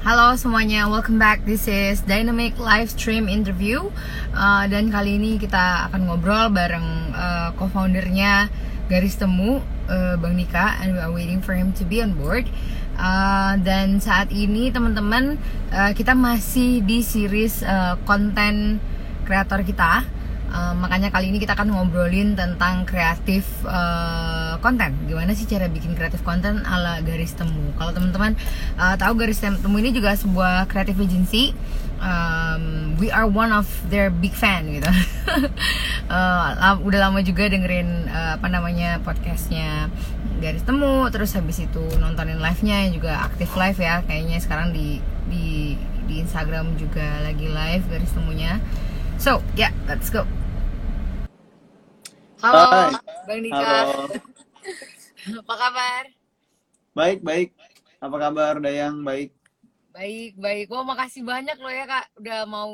[0.00, 1.44] Halo semuanya, welcome back.
[1.44, 3.92] This is Dynamic Live Stream Interview.
[4.32, 8.48] Uh, dan kali ini kita akan ngobrol bareng uh, co-foundernya
[8.88, 9.60] Garis Temu,
[9.92, 12.48] uh, Bang Nika, and we are waiting for him to be on board.
[12.96, 15.36] Uh, dan saat ini teman-teman
[15.68, 18.80] uh, kita masih di series uh, konten
[19.28, 20.08] kreator kita
[20.50, 24.98] Uh, makanya kali ini kita akan ngobrolin tentang kreatif uh, konten.
[25.06, 27.70] Gimana sih cara bikin kreatif konten ala garis temu?
[27.78, 28.34] Kalau teman-teman
[28.74, 31.54] uh, tahu garis temu ini juga sebuah kreatif agency.
[32.00, 34.90] Um, we are one of their big fan gitu.
[36.10, 39.86] uh, udah lama juga dengerin uh, apa namanya podcastnya
[40.42, 41.06] garis temu.
[41.14, 44.02] Terus habis itu nontonin live-nya juga aktif live ya.
[44.02, 44.98] Kayaknya sekarang di
[45.30, 45.78] di
[46.10, 48.58] di Instagram juga lagi live garis temunya.
[49.20, 50.24] So, yeah, let's go.
[52.40, 52.96] Halo, Hai.
[53.28, 53.60] Bang Dika.
[53.60, 54.08] Halo.
[55.44, 56.04] Apa kabar?
[56.96, 57.48] Baik, baik.
[58.00, 59.04] Apa kabar, Dayang?
[59.04, 59.36] Baik.
[59.92, 60.72] Baik, baik.
[60.72, 62.08] Wah, makasih banyak loh ya, Kak.
[62.16, 62.72] Udah mau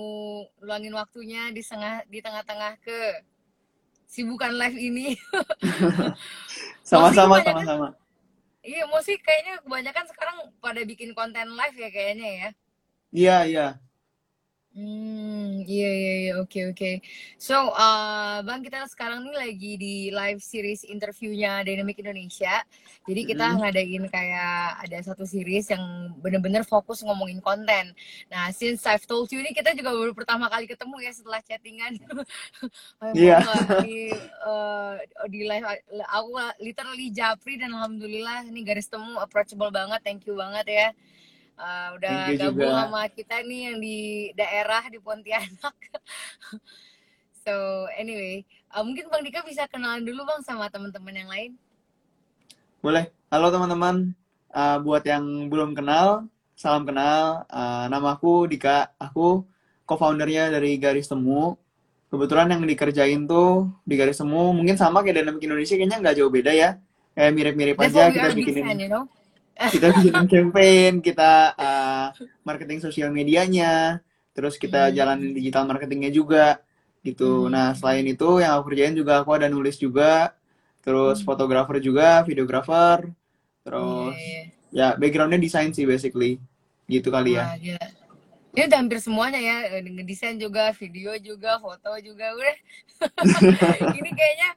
[0.63, 3.27] luangin waktunya di tengah di tengah-tengah ke
[4.07, 5.19] sibukan live ini.
[6.87, 7.91] Sama-sama, sama-sama.
[8.63, 12.49] Iya, mostly kayaknya kebanyakan sekarang pada bikin konten live ya kayaknya ya.
[13.11, 13.69] Iya, iya.
[14.77, 16.87] Hmm, iya iya iya oke oke.
[17.41, 22.61] So, uh, Bang kita sekarang nih lagi di live series interviewnya Dynamic Indonesia.
[23.09, 23.57] Jadi kita Mm.
[23.57, 24.53] ngadain kayak
[24.85, 27.97] ada satu series yang bener-bener fokus ngomongin konten.
[28.29, 31.97] Nah, since I've told you ini kita juga baru pertama kali ketemu ya setelah chattingan.
[33.17, 33.37] Iya.
[33.37, 34.13] mau nggak di
[34.45, 35.01] uh,
[35.33, 35.65] di live
[36.13, 40.05] aku literally japri dan alhamdulillah ini garis temu approachable banget.
[40.05, 40.89] Thank you banget ya.
[41.57, 42.85] Uh, udah Thank you gabung juga.
[42.85, 43.99] sama kita nih yang di
[44.37, 45.77] daerah di Pontianak.
[47.45, 47.53] so
[47.97, 48.45] anyway,
[48.77, 51.51] uh, mungkin Bang Dika bisa kenalan dulu Bang sama teman-teman yang lain.
[52.85, 53.09] Boleh.
[53.33, 54.13] Halo teman-teman.
[54.53, 57.49] Uh, buat yang belum kenal, salam kenal.
[57.49, 58.93] Uh, nama aku Dika.
[59.01, 59.49] Aku
[59.89, 61.57] co-foundernya dari Garis Temu.
[62.13, 66.29] Kebetulan yang dikerjain tuh di Garis Temu mungkin sama kayak Dynamic Indonesia, kayaknya nggak jauh
[66.29, 66.77] beda ya.
[67.17, 69.09] Kayak mirip-mirip aja kita bikinin you know.
[69.57, 72.07] Kita bikin campaign, kita uh,
[72.45, 74.05] marketing sosial medianya,
[74.37, 74.95] terus kita Hmm.
[74.95, 76.61] jalanin digital marketingnya juga
[77.01, 77.49] gitu.
[77.49, 77.53] Hmm.
[77.55, 80.37] Nah selain itu yang aku kerjain juga aku ada nulis juga,
[80.85, 81.27] terus Hmm.
[81.27, 83.09] fotografer juga, videografer,
[83.65, 84.43] terus iya.
[84.71, 86.39] ya backgroundnya desain sih basically
[86.87, 87.57] gitu kali ya.
[87.59, 87.87] Gila.
[88.57, 92.57] Ini udah hampir semuanya ya, eh, ngedesain juga, video juga, foto juga, udah.
[94.01, 94.51] Ini kayaknya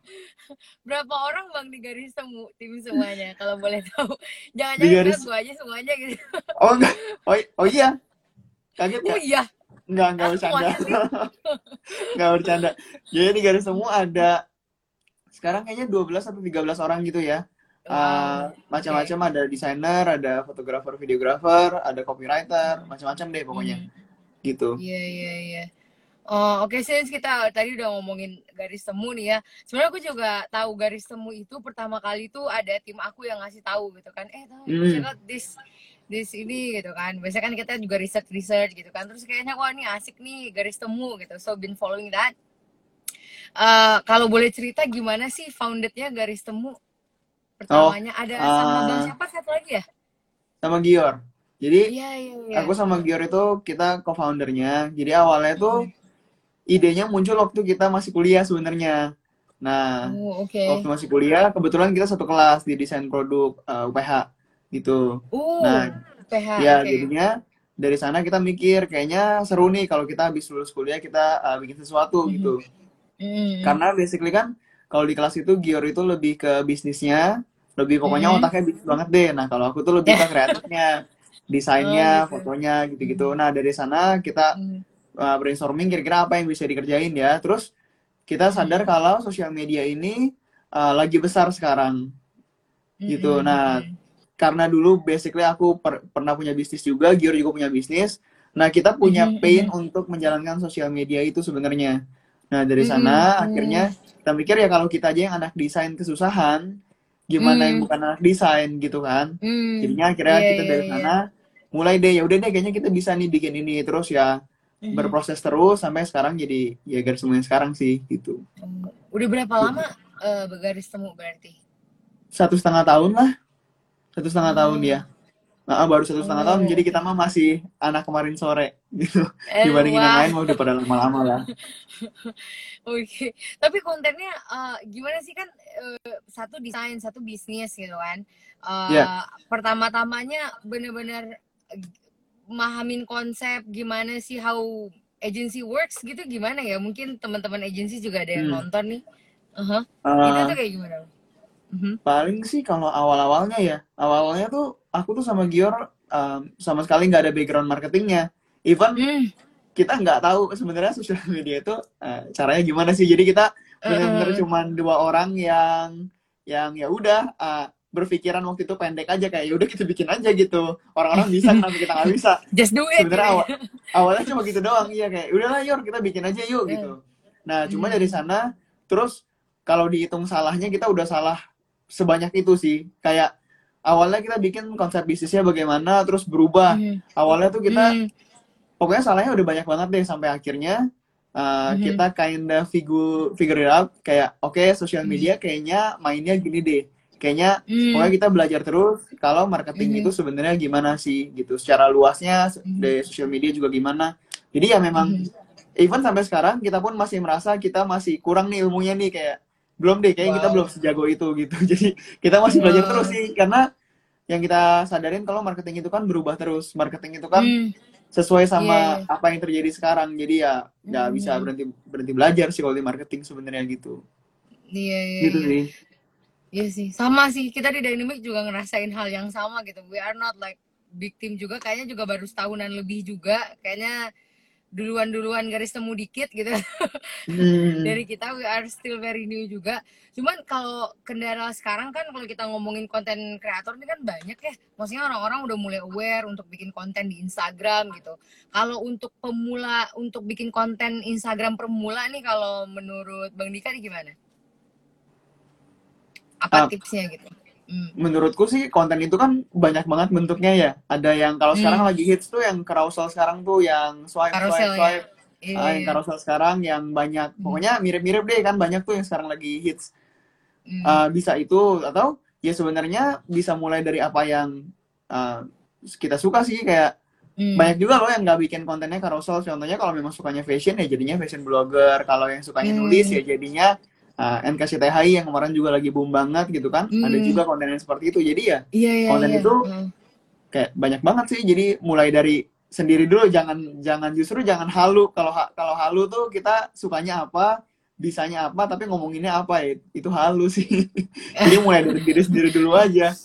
[0.87, 4.15] berapa orang bang di garis temu tim semuanya, kalau boleh tahu.
[4.15, 6.15] Di Jangan-jangan garis- gua aja semuanya gitu.
[6.63, 6.95] Oh enggak,
[7.27, 7.89] oh, oh iya,
[8.79, 9.17] kaget Oh ya?
[9.19, 9.41] iya,
[9.83, 10.67] Enggak enggak Ah, bercanda,
[12.15, 12.69] enggak bercanda.
[13.11, 14.29] Jadi di garis semua ada
[15.27, 17.43] sekarang kayaknya 12 atau 13 orang gitu ya.
[17.89, 23.77] Wow, Uh, macam-macam ada desainer, ada fotografer, videografer, ada copywriter, macam-macam deh pokoknya.
[23.81, 23.89] Hmm.
[24.45, 24.69] Gitu.
[24.77, 25.63] Iya iya iya.
[26.29, 29.37] Oh oke since kita tadi udah ngomongin garis temu nih ya.
[29.65, 33.65] Sebenarnya aku juga tahu garis temu itu pertama kali tuh ada tim aku yang ngasih
[33.65, 34.29] tahu gitu kan.
[34.29, 34.93] Eh tahu Hmm.
[34.93, 35.57] check out this
[36.05, 37.17] this ini gitu kan.
[37.17, 39.09] Biasanya kan kita juga research research gitu kan.
[39.09, 41.41] Terus kayaknya wah ini asik nih garis temu gitu.
[41.41, 42.37] So been following that.
[43.57, 46.77] Eh kalau boleh cerita gimana sih foundednya garis temu
[47.59, 49.83] pertamanya ada sama uh, bang siapa satu lagi ya?
[50.59, 51.15] Sama Gior.
[51.59, 52.55] Jadi Iya iya iya.
[52.63, 54.95] aku sama Gior itu kita co-foundernya.
[54.95, 55.77] Jadi awalnya tuh
[56.63, 59.13] idenya muncul waktu kita masih kuliah sebenarnya.
[59.59, 60.55] Nah, Oh oke.
[60.55, 64.31] waktu masih kuliah kebetulan kita satu kelas di desain produk uh, UPH
[64.71, 65.19] gitu.
[65.29, 65.83] Uh Nah,
[66.31, 66.87] PH ya oke.
[66.87, 67.27] jadinya
[67.75, 71.75] dari sana kita mikir kayaknya seru nih kalau kita habis lulus kuliah kita uh, bikin
[71.75, 72.31] sesuatu Mhm.
[72.39, 72.53] gitu.
[73.19, 73.59] Hmm.
[73.67, 74.55] Karena basically kan
[74.87, 77.43] kalau di kelas itu Gior itu lebih ke bisnisnya,
[77.79, 78.37] lebih pokoknya Mhm.
[78.43, 79.29] otaknya bisnis banget deh.
[79.31, 81.07] Nah, kalau aku tuh lebih ke kreatifnya,
[81.47, 82.31] desainnya, Oh, gitu.
[82.35, 83.27] fotonya gitu-gitu.
[83.33, 84.83] Nah, dari sana kita Hmm.
[85.15, 87.39] uh, brainstorming kira-kira apa yang bisa dikerjain ya.
[87.39, 87.71] Terus
[88.23, 90.35] kita sadar kalau sosial media ini
[90.69, 92.13] uh, lagi besar sekarang
[92.99, 93.39] gitu.
[93.41, 93.81] Nah,
[94.35, 98.19] karena dulu basically aku per pernah punya bisnis juga, Gior juga punya bisnis.
[98.53, 102.03] Nah, kita punya pain untuk menjalankan sosial media itu sebenarnya.
[102.49, 106.77] Nah, dari sana akhirnya kita mikir ya kalau kita aja yang anak desain kesusahan,
[107.29, 109.37] gimana yang bukan anak desain gitu kan.
[109.85, 111.23] Jadinya akhirnya yeah, kita dari yeah, sana yeah.
[111.69, 114.41] mulai deh ya udah deh kayaknya kita bisa nih bikin ini terus ya
[114.81, 114.97] mm-hmm.
[114.97, 118.41] berproses terus sampai sekarang jadi ya garis temu sekarang sih gitu.
[119.13, 119.65] Udah berapa gitu.
[119.69, 119.85] lama
[120.25, 121.53] uh, bergaris temu berarti?
[122.29, 123.31] Satu setengah tahun lah,
[124.13, 124.61] satu setengah hmm.
[124.61, 124.99] tahun ya.
[125.69, 129.21] Nah, baru satu setengah tahun, jadi kita mah masih anak kemarin sore gitu.
[129.53, 130.05] Eh, Dibandingin wah.
[130.09, 131.41] yang lain mau udah pada lama-lama lah.
[132.89, 133.29] Oke, okay.
[133.61, 135.45] tapi kontennya uh, gimana sih kan
[135.85, 138.25] uh, satu desain, satu bisnis gitu kan.
[138.65, 139.29] Uh, yeah.
[139.45, 141.37] Pertama-tamanya bener-bener
[142.49, 144.89] mahamin konsep gimana sih how
[145.21, 146.81] agency works gitu gimana ya?
[146.81, 148.55] Mungkin teman-teman agency juga ada yang hmm.
[148.57, 149.01] nonton nih.
[149.53, 149.85] Uh-huh.
[150.01, 150.95] Uh, itu tuh kayak gimana?
[151.69, 151.93] Uh-huh.
[152.01, 157.29] Paling sih kalau awal-awalnya ya, awal-awalnya tuh aku tuh sama Gior um, sama sekali nggak
[157.29, 158.33] ada background marketingnya.
[158.65, 159.23] Even hmm.
[159.73, 163.05] kita nggak tahu sebenarnya sosial media itu uh, caranya gimana sih.
[163.05, 164.37] Jadi kita benar-benar uh.
[164.37, 166.11] cuma dua orang yang
[166.43, 170.29] yang ya udah uh, berpikiran waktu itu pendek aja kayak ya udah kita bikin aja
[170.29, 173.45] gitu orang-orang bisa kenapa kita nggak bisa just do it sebenarnya awal,
[173.97, 177.01] awalnya cuma gitu doang iya kayak udahlah Yor kita bikin aja yuk gitu
[177.49, 177.93] nah cuma hmm.
[177.97, 178.53] dari sana
[178.85, 179.25] terus
[179.65, 181.37] kalau dihitung salahnya kita udah salah
[181.89, 183.33] sebanyak itu sih kayak
[183.83, 187.15] awalnya kita bikin konsep bisnisnya bagaimana terus berubah hmm.
[187.15, 188.07] awalnya tuh kita hmm.
[188.75, 190.91] pokoknya salahnya udah banyak banget deh sampai akhirnya
[191.33, 191.79] uh, hmm.
[191.83, 196.83] kita kinda figure figure it out kayak oke okay, sosial media kayaknya mainnya gini deh
[197.19, 197.95] kayaknya hmm.
[197.95, 199.99] pokoknya kita belajar terus kalau marketing hmm.
[200.03, 202.79] itu sebenarnya gimana sih gitu secara luasnya hmm.
[202.79, 204.15] dari sosial media juga gimana
[204.51, 205.79] jadi ya memang hmm.
[205.79, 209.37] even sampai sekarang kita pun masih merasa kita masih kurang nih ilmunya nih kayak
[209.79, 210.39] belum deh kayaknya wow.
[210.43, 211.87] kita belum sejago itu gitu jadi
[212.19, 213.71] kita masih belajar terus sih karena
[214.29, 217.73] yang kita sadarin kalau marketing itu kan berubah terus marketing itu kan hmm.
[218.13, 219.15] sesuai sama yeah.
[219.15, 220.53] apa yang terjadi sekarang jadi ya
[220.85, 221.15] nggak hmm.
[221.17, 224.05] bisa berhenti berhenti belajar sih kalau di marketing sebenarnya gitu
[224.69, 225.49] iya yeah, yeah, gitu yeah.
[225.49, 225.65] sih
[226.49, 227.53] Iya sih, sama sih.
[227.53, 229.85] Kita di Dynamic juga ngerasain hal yang sama gitu.
[229.85, 230.57] We are not like
[230.89, 231.61] big team juga.
[231.61, 233.37] Kayaknya juga baru setahunan lebih juga.
[233.61, 234.09] Kayaknya
[234.69, 236.53] duluan-duluan garis temu dikit gitu.
[237.29, 237.85] Hmm.
[237.85, 239.81] Dari kita we are still very new juga.
[240.13, 244.53] Cuman kalau kendala sekarang kan kalau kita ngomongin konten kreator ini kan banyak ya.
[244.77, 248.17] Maksudnya orang-orang udah mulai aware untuk bikin konten di Instagram gitu.
[248.49, 254.13] Kalau untuk pemula, untuk bikin konten Instagram pemula nih kalau menurut Bang Dika nih gimana?
[256.39, 257.27] apa uh, tipsnya gitu.
[257.93, 261.61] Menurutku sih konten itu kan banyak banget bentuknya ya ada yang kalau hmm.
[261.61, 265.05] sekarang lagi hits tuh yang carousel sekarang tuh yang swipe carousel, swipe swipe
[265.45, 265.57] ya.
[265.57, 267.43] uh, yang carousel sekarang yang banyak hmm.
[267.45, 269.93] pokoknya mirip-mirip deh kan banyak tuh yang sekarang lagi hits
[270.65, 270.81] hmm.
[270.81, 274.65] uh, bisa itu atau ya sebenarnya bisa mulai dari apa yang
[275.13, 275.45] uh,
[276.01, 276.97] kita suka sih kayak
[277.39, 277.55] Hmm.
[277.55, 279.39] Banyak juga loh yang nggak bikin kontennya carousel.
[279.39, 282.03] Contohnya kalau memang sukanya fashion ya jadinya fashion blogger.
[282.03, 282.79] Kalau yang sukanya hmm.
[282.83, 283.79] nulis ya jadinya
[284.19, 287.07] uh, ah, NKCTHI yang kemarin juga lagi boom banget gitu kan hmm.
[287.07, 289.39] ada juga konten yang seperti itu jadi ya iya, iya, konten iya.
[289.39, 289.87] itu hmm.
[290.51, 295.33] kayak banyak banget sih jadi mulai dari sendiri dulu jangan jangan justru jangan halu kalau
[295.57, 297.65] kalau halu tuh kita sukanya apa
[297.99, 300.85] bisanya apa tapi ngomonginnya apa ya itu halu sih
[301.39, 303.15] jadi mulai dari diri sendiri dulu aja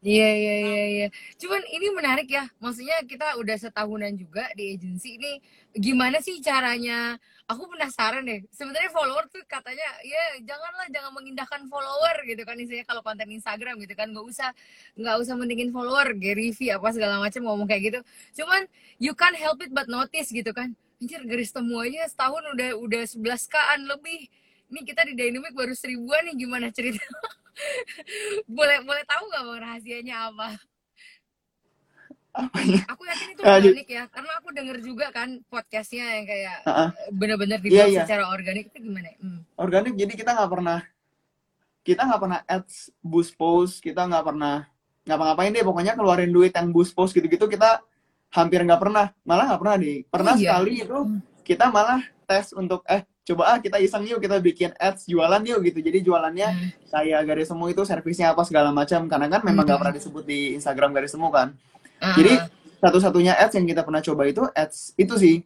[0.00, 1.06] Iya iya iya iya.
[1.36, 2.48] Cuman ini menarik ya.
[2.56, 5.36] Maksudnya kita udah setahunan juga di agensi ini
[5.76, 7.20] gimana sih caranya?
[7.44, 8.40] Aku penasaran deh.
[8.48, 13.76] Sebenarnya follower tuh katanya ya janganlah jangan mengindahkan follower gitu kan istilahnya kalau konten Instagram
[13.84, 14.48] gitu kan nggak usah
[14.96, 18.00] nggak usah mendingin follower, Gary V apa segala macam ngomong kayak gitu.
[18.40, 18.64] Cuman
[18.96, 20.72] you can't help it but notice gitu kan.
[20.96, 24.32] Anjir garis temu aja setahun udah udah 11 kaan lebih.
[24.70, 27.02] Ini kita di Dynamic baru seribuan nih gimana cerita?
[28.56, 30.48] boleh boleh tahu nggak bang rahasianya apa?
[32.94, 36.88] Aku yakin itu organik ya, karena aku denger juga kan podcastnya yang kayak uh-uh.
[37.10, 38.04] bener-bener dibuat yeah, yeah.
[38.06, 39.10] secara organik itu gimana?
[39.18, 39.42] Hmm.
[39.58, 40.78] Organik, jadi kita nggak pernah
[41.82, 44.62] kita nggak pernah ads boost post, kita nggak pernah
[45.02, 47.82] ngapa-ngapain deh, pokoknya keluarin duit yang boost post gitu-gitu kita
[48.30, 49.96] hampir nggak pernah, malah nggak pernah nih.
[50.06, 50.42] Pernah oh, iya.
[50.54, 51.18] sekali itu hmm.
[51.42, 52.00] kita malah
[52.30, 56.02] tes untuk eh coba ah kita iseng yuk kita bikin ads jualan yuk gitu jadi
[56.02, 56.90] jualannya hmm.
[56.90, 59.82] kayak garis semu itu servisnya apa segala macam karena kan memang nggak hmm.
[59.86, 61.54] pernah disebut di Instagram garis semu kan
[62.02, 62.14] uh.
[62.18, 62.50] jadi
[62.82, 65.36] satu-satunya ads yang kita pernah coba itu ads itu sih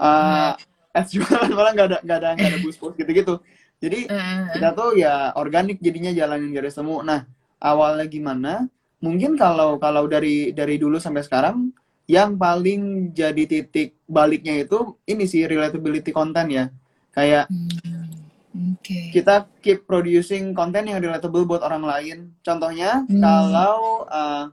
[0.00, 0.96] uh, hmm.
[0.96, 3.34] ads jualan malah nggak ada nggak ada nggak ada boost boost gitu-gitu
[3.76, 4.56] jadi uh.
[4.56, 7.28] kita tuh ya organik jadinya jalanin garis semu nah
[7.60, 8.64] awalnya gimana
[9.04, 11.68] mungkin kalau kalau dari dari dulu sampai sekarang
[12.06, 16.64] yang paling jadi titik baliknya itu ini sih relatability content ya
[17.16, 17.48] kayak
[18.52, 19.12] Oke.
[19.12, 22.18] kita keep producing konten yang relatable buat orang lain.
[22.40, 23.20] Contohnya, Hmm.
[23.20, 24.48] kalau uh,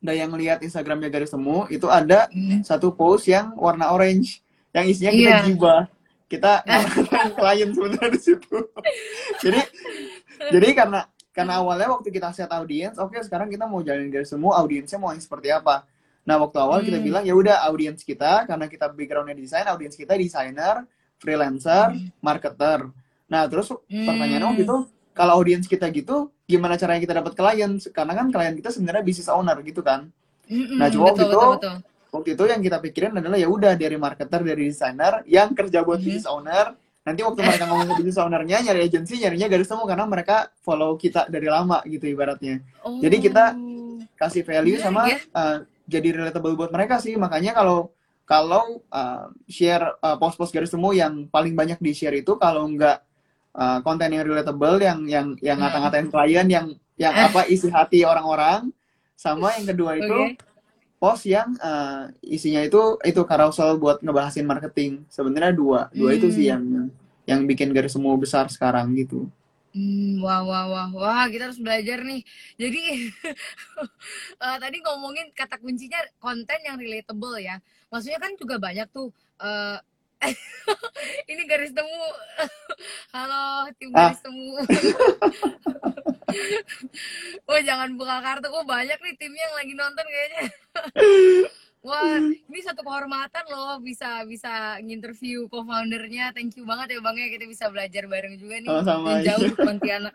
[0.00, 2.60] ada yang lihat Instagramnya garis temu, itu ada Hmm.
[2.60, 5.40] satu post yang warna orange, yang isinya kita Iya.
[5.44, 5.82] gibah.
[6.24, 6.52] Kita
[7.38, 8.56] klien sebenarnya di situ.
[9.44, 9.60] jadi,
[10.50, 11.00] jadi karena
[11.30, 15.10] karena awalnya waktu kita set audiens, oke sekarang kita mau jalanin garis temu, audiensnya mau
[15.10, 15.82] yang seperti apa.
[16.24, 17.06] Nah waktu awal kita Hmm.
[17.06, 20.84] bilang ya udah audiens kita, karena kita backgroundnya desain, audiens kita desainer,
[21.24, 21.88] freelancer,
[22.20, 22.92] marketer.
[23.32, 24.04] Nah terus Hmm.
[24.04, 24.76] pertanyaannya waktu itu
[25.16, 27.80] kalau audiens kita gitu, gimana caranya kita dapat klien?
[27.88, 30.12] Karena kan klien kita sebenarnya business owner gitu kan.
[30.44, 31.76] Mm-mm, Nah, cuma betul, waktu itu betul, betul.
[32.14, 35.98] Waktu itu yang kita pikirin adalah ya udah dari marketer, dari desainer yang kerja buat
[35.98, 36.04] Mhm.
[36.04, 36.66] business owner.
[37.04, 40.94] Nanti waktu mereka ngomong ke business ownernya nyari agensi, nyarinya garis temu karena mereka follow
[40.94, 42.60] kita dari lama gitu ibaratnya.
[42.82, 43.00] Oh.
[43.00, 43.44] Jadi kita
[44.14, 45.18] Kasih value Menarik sama ya.
[45.34, 47.18] uh, jadi relatable buat mereka sih.
[47.18, 47.90] Makanya kalau
[48.24, 52.98] kalau uh, share uh, post-post garis temu yang paling banyak di share itu kalau nggak
[53.52, 55.68] uh, konten yang relatable yang yang yang Hmm.
[55.68, 56.66] ngata-ngatain klien yang
[56.96, 58.72] yang apa isi hati orang-orang
[59.14, 60.40] sama yang kedua itu Oke.
[60.96, 66.48] post yang uh, isinya itu itu carousel buat ngebahasin marketing sebenarnya dua dua itu sih
[66.48, 66.52] Hmm.
[66.52, 66.62] yang
[67.24, 69.28] yang bikin garis temu besar sekarang gitu
[69.74, 72.22] Hmm, wah, wah, wah, wah, kita harus belajar nih.
[72.62, 73.10] Jadi,
[74.46, 77.58] eh, tadi ngomongin kata kuncinya konten yang relatable ya.
[77.90, 79.10] Maksudnya kan juga banyak tuh.
[79.42, 79.78] eh,
[81.30, 82.02] ini garis temu.
[83.14, 84.10] Halo, tim Ah.
[84.14, 84.62] garis temu.
[87.50, 88.48] oh, jangan buka kartu.
[88.50, 90.44] Oh, banyak nih timnya yang lagi nonton kayaknya.
[91.84, 96.32] Wah, ini satu kehormatan loh bisa bisa nginterview co-foundernya.
[96.32, 98.72] Thank you banget ya Bang ya kita bisa belajar bareng juga nih.
[98.72, 100.14] Sama-sama, jauh ke Pontianak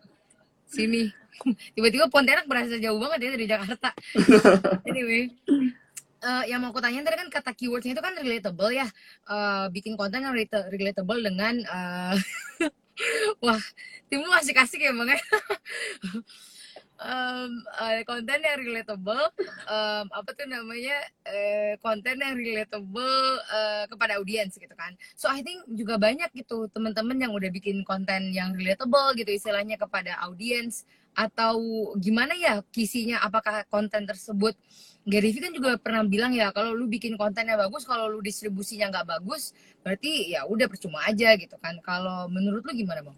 [0.66, 1.14] sini.
[1.78, 3.90] Tiba-tiba Pontianak berasa jauh banget ya dari Jakarta.
[4.90, 5.30] Anyway,
[6.26, 8.90] eh, yang mau aku tanya tadi kan kata keywordsnya itu kan relatable ya.
[9.30, 12.16] Eh, bikin konten yang relata- relatable dengan eh,
[13.46, 13.62] wah
[14.10, 15.22] timmu masih kasih ya bang ya.
[17.00, 19.32] Em, eh, konten yang relatable
[19.72, 24.91] em, apa tuh namanya eh, konten yang relatable eh, kepada audiens gitu kan.
[25.15, 29.79] So I think juga banyak gitu teman-teman yang udah bikin konten yang relatable gitu istilahnya
[29.79, 30.84] kepada audiens.
[31.15, 34.60] Atau gimana ya kisinya apakah konten tersebut.
[35.08, 38.91] Gary Vee kan juga pernah bilang ya kalau lu bikin kontennya bagus kalau lu distribusinya
[38.91, 41.79] nggak bagus berarti ya udah percuma aja gitu kan.
[41.79, 43.18] Kalau menurut lu gimana bang?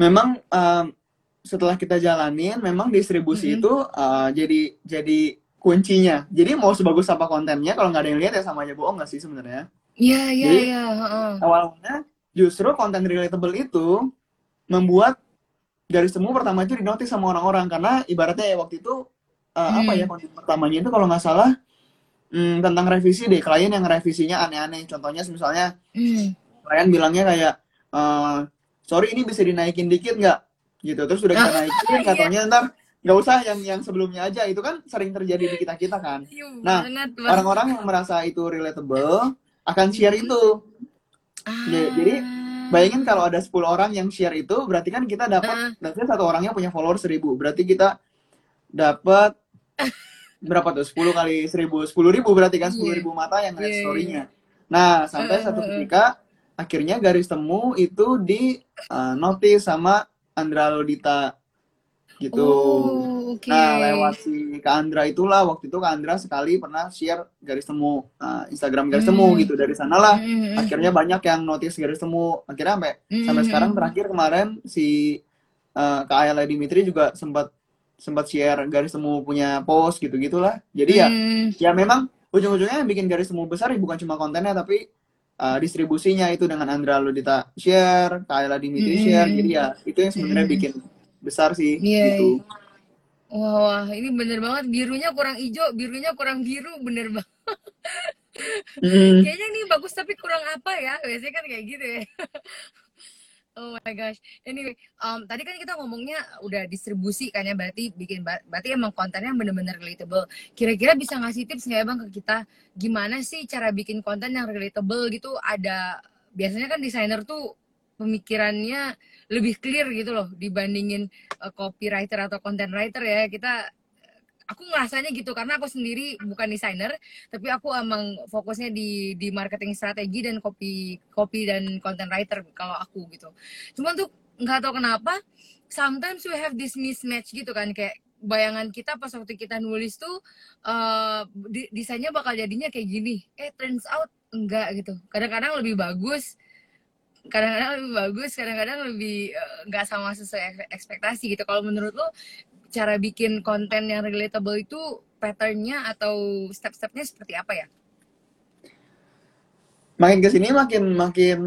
[0.00, 0.96] memang um,
[1.40, 3.56] setelah kita jalanin memang distribusi Mhm.
[3.56, 5.20] itu uh, jadi jadi
[5.56, 8.96] kuncinya jadi mau sebagus apa kontennya kalau nggak ada yang lihat ya sama aja bohong
[8.96, 10.82] nggak sih sebenarnya Iya iya iya.
[11.38, 14.08] awalnya justru konten relatable itu
[14.64, 15.20] membuat
[15.86, 19.04] garis temu pertama itu dinotis sama orang-orang karena ibaratnya ya waktu itu
[19.52, 20.00] uh, apa Hmm.
[20.00, 21.50] ya konten pertamanya itu kalau nggak salah
[22.30, 26.32] hmm, tentang revisi deh klien yang revisinya aneh-aneh contohnya misalnya Hmm.
[26.64, 27.54] klien bilangnya kayak
[27.90, 28.38] eh,
[28.86, 30.38] sorry ini bisa dinaikin dikit nggak
[30.80, 31.02] gitu.
[31.04, 32.04] Terus udah kita naikin Iya.
[32.04, 32.64] katanya ntar
[33.00, 34.44] nggak usah yang yang sebelumnya aja.
[34.44, 36.24] Itu kan sering terjadi di kita kita kan.
[36.26, 36.84] Iya Nah,
[37.26, 39.32] orang-orang yang merasa itu relatable
[39.62, 40.64] akan share itu.
[41.42, 41.64] Ah.
[41.66, 42.14] Jadi- jadi,
[42.68, 45.30] bayangin kalau ada 10 orang yang share itu berarti kan kita Ah.
[45.32, 47.96] dapat berarti satu orangnya punya follower 1000 berarti kita
[48.66, 49.34] dapat
[50.40, 50.84] berapa tuh?
[50.84, 54.22] 10 kali 1000 10 ribu berarti kan 10 ribu mata yang lihat Iya, iya, story-nya.
[54.68, 55.70] nah sampai Heeh, satu heeh.
[55.82, 56.02] ketika
[56.54, 60.04] akhirnya garis temu itu di uh, notice sama
[60.40, 61.36] Andra Lodita
[62.16, 63.48] gitu Oh, oke.
[63.48, 68.04] Nah, lewat si Kak Andra itulah waktu itu Kak Andra sekali pernah share garis temu
[68.16, 69.40] uh, Instagram garis temu Hmm.
[69.40, 73.70] gitu dari sanalah Hmm, akhirnya banyak yang notice garis temu akhirnya sampai hmm, sampai sekarang
[73.72, 75.16] terakhir kemarin si
[75.72, 77.48] uh, Kak Ayala Dimitri juga sempat
[77.96, 81.46] sempat share garis temu punya post gitu gitulah jadi ya Hmm.
[81.56, 84.92] ya memang ujung-ujungnya yang bikin garis temu besar ya bukan cuma kontennya tapi
[85.44, 89.04] uh, distribusinya itu dengan Andra Ludita share Kak Ayala Dimitri Hmm.
[89.04, 90.54] share jadi ya itu yang sebenarnya Hmm.
[90.54, 90.72] bikin
[91.26, 92.44] besar sih Iya, gitu
[93.30, 97.30] Wah, wah, ini bener banget birunya kurang hijau, birunya kurang biru, bener banget.
[98.82, 99.22] Hmm.
[99.22, 100.94] Kayaknya ini bagus tapi kurang apa ya?
[101.04, 102.02] Biasanya kan kayak gitu ya.
[103.60, 104.16] Oh my gosh.
[104.48, 104.72] Anyway,
[105.04, 109.36] um, tadi kan kita ngomongnya udah distribusi kan ya, berarti bikin ber- berarti emang kontennya
[109.36, 110.24] bener-bener relatable.
[110.56, 112.36] Kira-kira bisa ngasih tips nggak ya bang ke kita?
[112.72, 115.36] Gimana sih cara bikin konten yang relatable gitu?
[115.44, 116.00] Ada
[116.32, 117.52] biasanya kan desainer tuh
[118.00, 118.96] pemikirannya
[119.28, 121.12] lebih clear gitu loh dibandingin
[121.44, 123.28] uh, copywriter atau content writer ya.
[123.28, 123.68] Kita
[124.50, 126.90] aku ngerasanya gitu karena aku sendiri bukan desainer
[127.30, 132.74] tapi aku emang fokusnya di di marketing strategi dan copy copy dan content writer kalau
[132.74, 133.30] aku gitu.
[133.78, 134.10] Cuman tuh
[134.42, 135.14] nggak tahu kenapa
[135.70, 140.20] sometimes we have this mismatch gitu kan kayak bayangan kita pas waktu kita nulis tuh
[141.50, 144.08] di- desainnya bakal jadinya kayak gini eh turns out.
[144.30, 144.94] Enggak gitu.
[145.10, 146.38] Kadang-kadang lebih bagus
[147.20, 151.42] kadang-kadang lebih bagus kadang-kadang lebih eh, nggak sama sesuai ek- ekspektasi gitu.
[151.44, 152.08] Kalau menurut lo
[152.76, 154.80] cara bikin konten yang relatable itu
[155.22, 156.14] patternnya atau
[156.58, 157.66] step-stepnya seperti apa ya?
[160.00, 161.38] Makin ke sini makin makin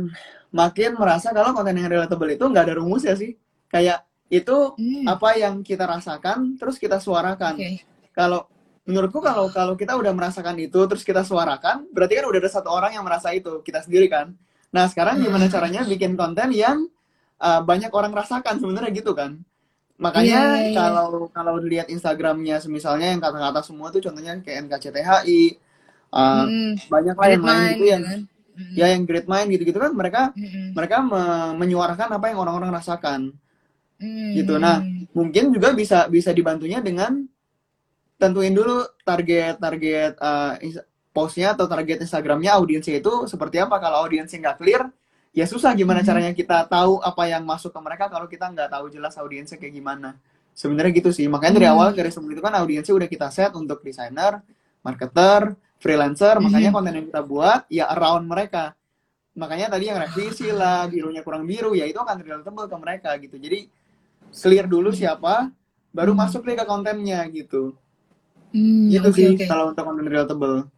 [0.54, 3.34] makin merasa kalau konten yang relatable itu nggak ada rumusnya sih.
[3.74, 7.56] Kayak itu Hmm, apa yang kita rasakan terus kita suarakan.
[7.58, 7.86] Oke.
[8.14, 8.46] Kalau
[8.86, 12.70] menurutku kalau kalau kita udah merasakan itu terus kita suarakan berarti kan udah ada satu
[12.70, 14.38] orang yang merasa itu kita sendiri kan.
[14.74, 15.54] Nah sekarang gimana Hmm.
[15.54, 16.86] caranya bikin konten yang
[17.42, 19.42] uh, banyak orang rasakan sebenarnya gitu kan
[20.00, 20.74] makanya iya, iya.
[20.76, 25.58] kalau kalau lihat Instagramnya misalnya yang kata-kata semua tuh contohnya kayak NKCTHI
[26.14, 26.80] uh, Mm-mm.
[26.92, 28.20] banyak lah yang lain itu gitu yang kan
[28.58, 28.80] Mm-mm.
[28.80, 30.78] ya yang great mind gitu-gitu kan mereka Mm-mm.
[30.78, 33.22] mereka me- menyuarakan apa yang orang-orang rasakan
[34.02, 34.34] Mm-mm.
[34.34, 34.58] gitu.
[34.60, 34.84] Nah,
[35.14, 37.24] mungkin juga bisa bisa dibantunya dengan
[38.22, 40.56] tentuin dulu target target uh,
[41.14, 43.78] postnya atau target Instagramnya audiensnya itu seperti apa.
[43.84, 44.84] Kalau audiensnya nggak clear,
[45.34, 46.08] ya susah gimana Mhm.
[46.08, 49.74] caranya kita tahu apa yang masuk ke mereka kalau kita nggak tahu jelas audiensnya kayak
[49.74, 50.14] gimana.
[50.54, 51.26] Sebenarnya gitu sih.
[51.26, 51.76] Makanya dari Hmm.
[51.76, 54.46] awal dari sebelum itu kan audiensnya udah kita set untuk desainer,
[54.86, 56.38] marketer, freelancer.
[56.38, 56.76] Makanya Mhm.
[56.78, 58.78] konten yang kita buat ya around mereka.
[59.34, 63.42] Makanya tadi yang revisi lah, birunya kurang biru, ya itu akan relatable ke mereka gitu.
[63.42, 63.66] Jadi
[64.30, 65.50] clear dulu siapa,
[65.90, 66.22] baru Hmm.
[66.22, 67.74] masuk deh ke kontennya gitu.
[68.54, 69.46] Hmm, Gitu oke sih oke.
[69.50, 70.70] kalau untuk konten relatable.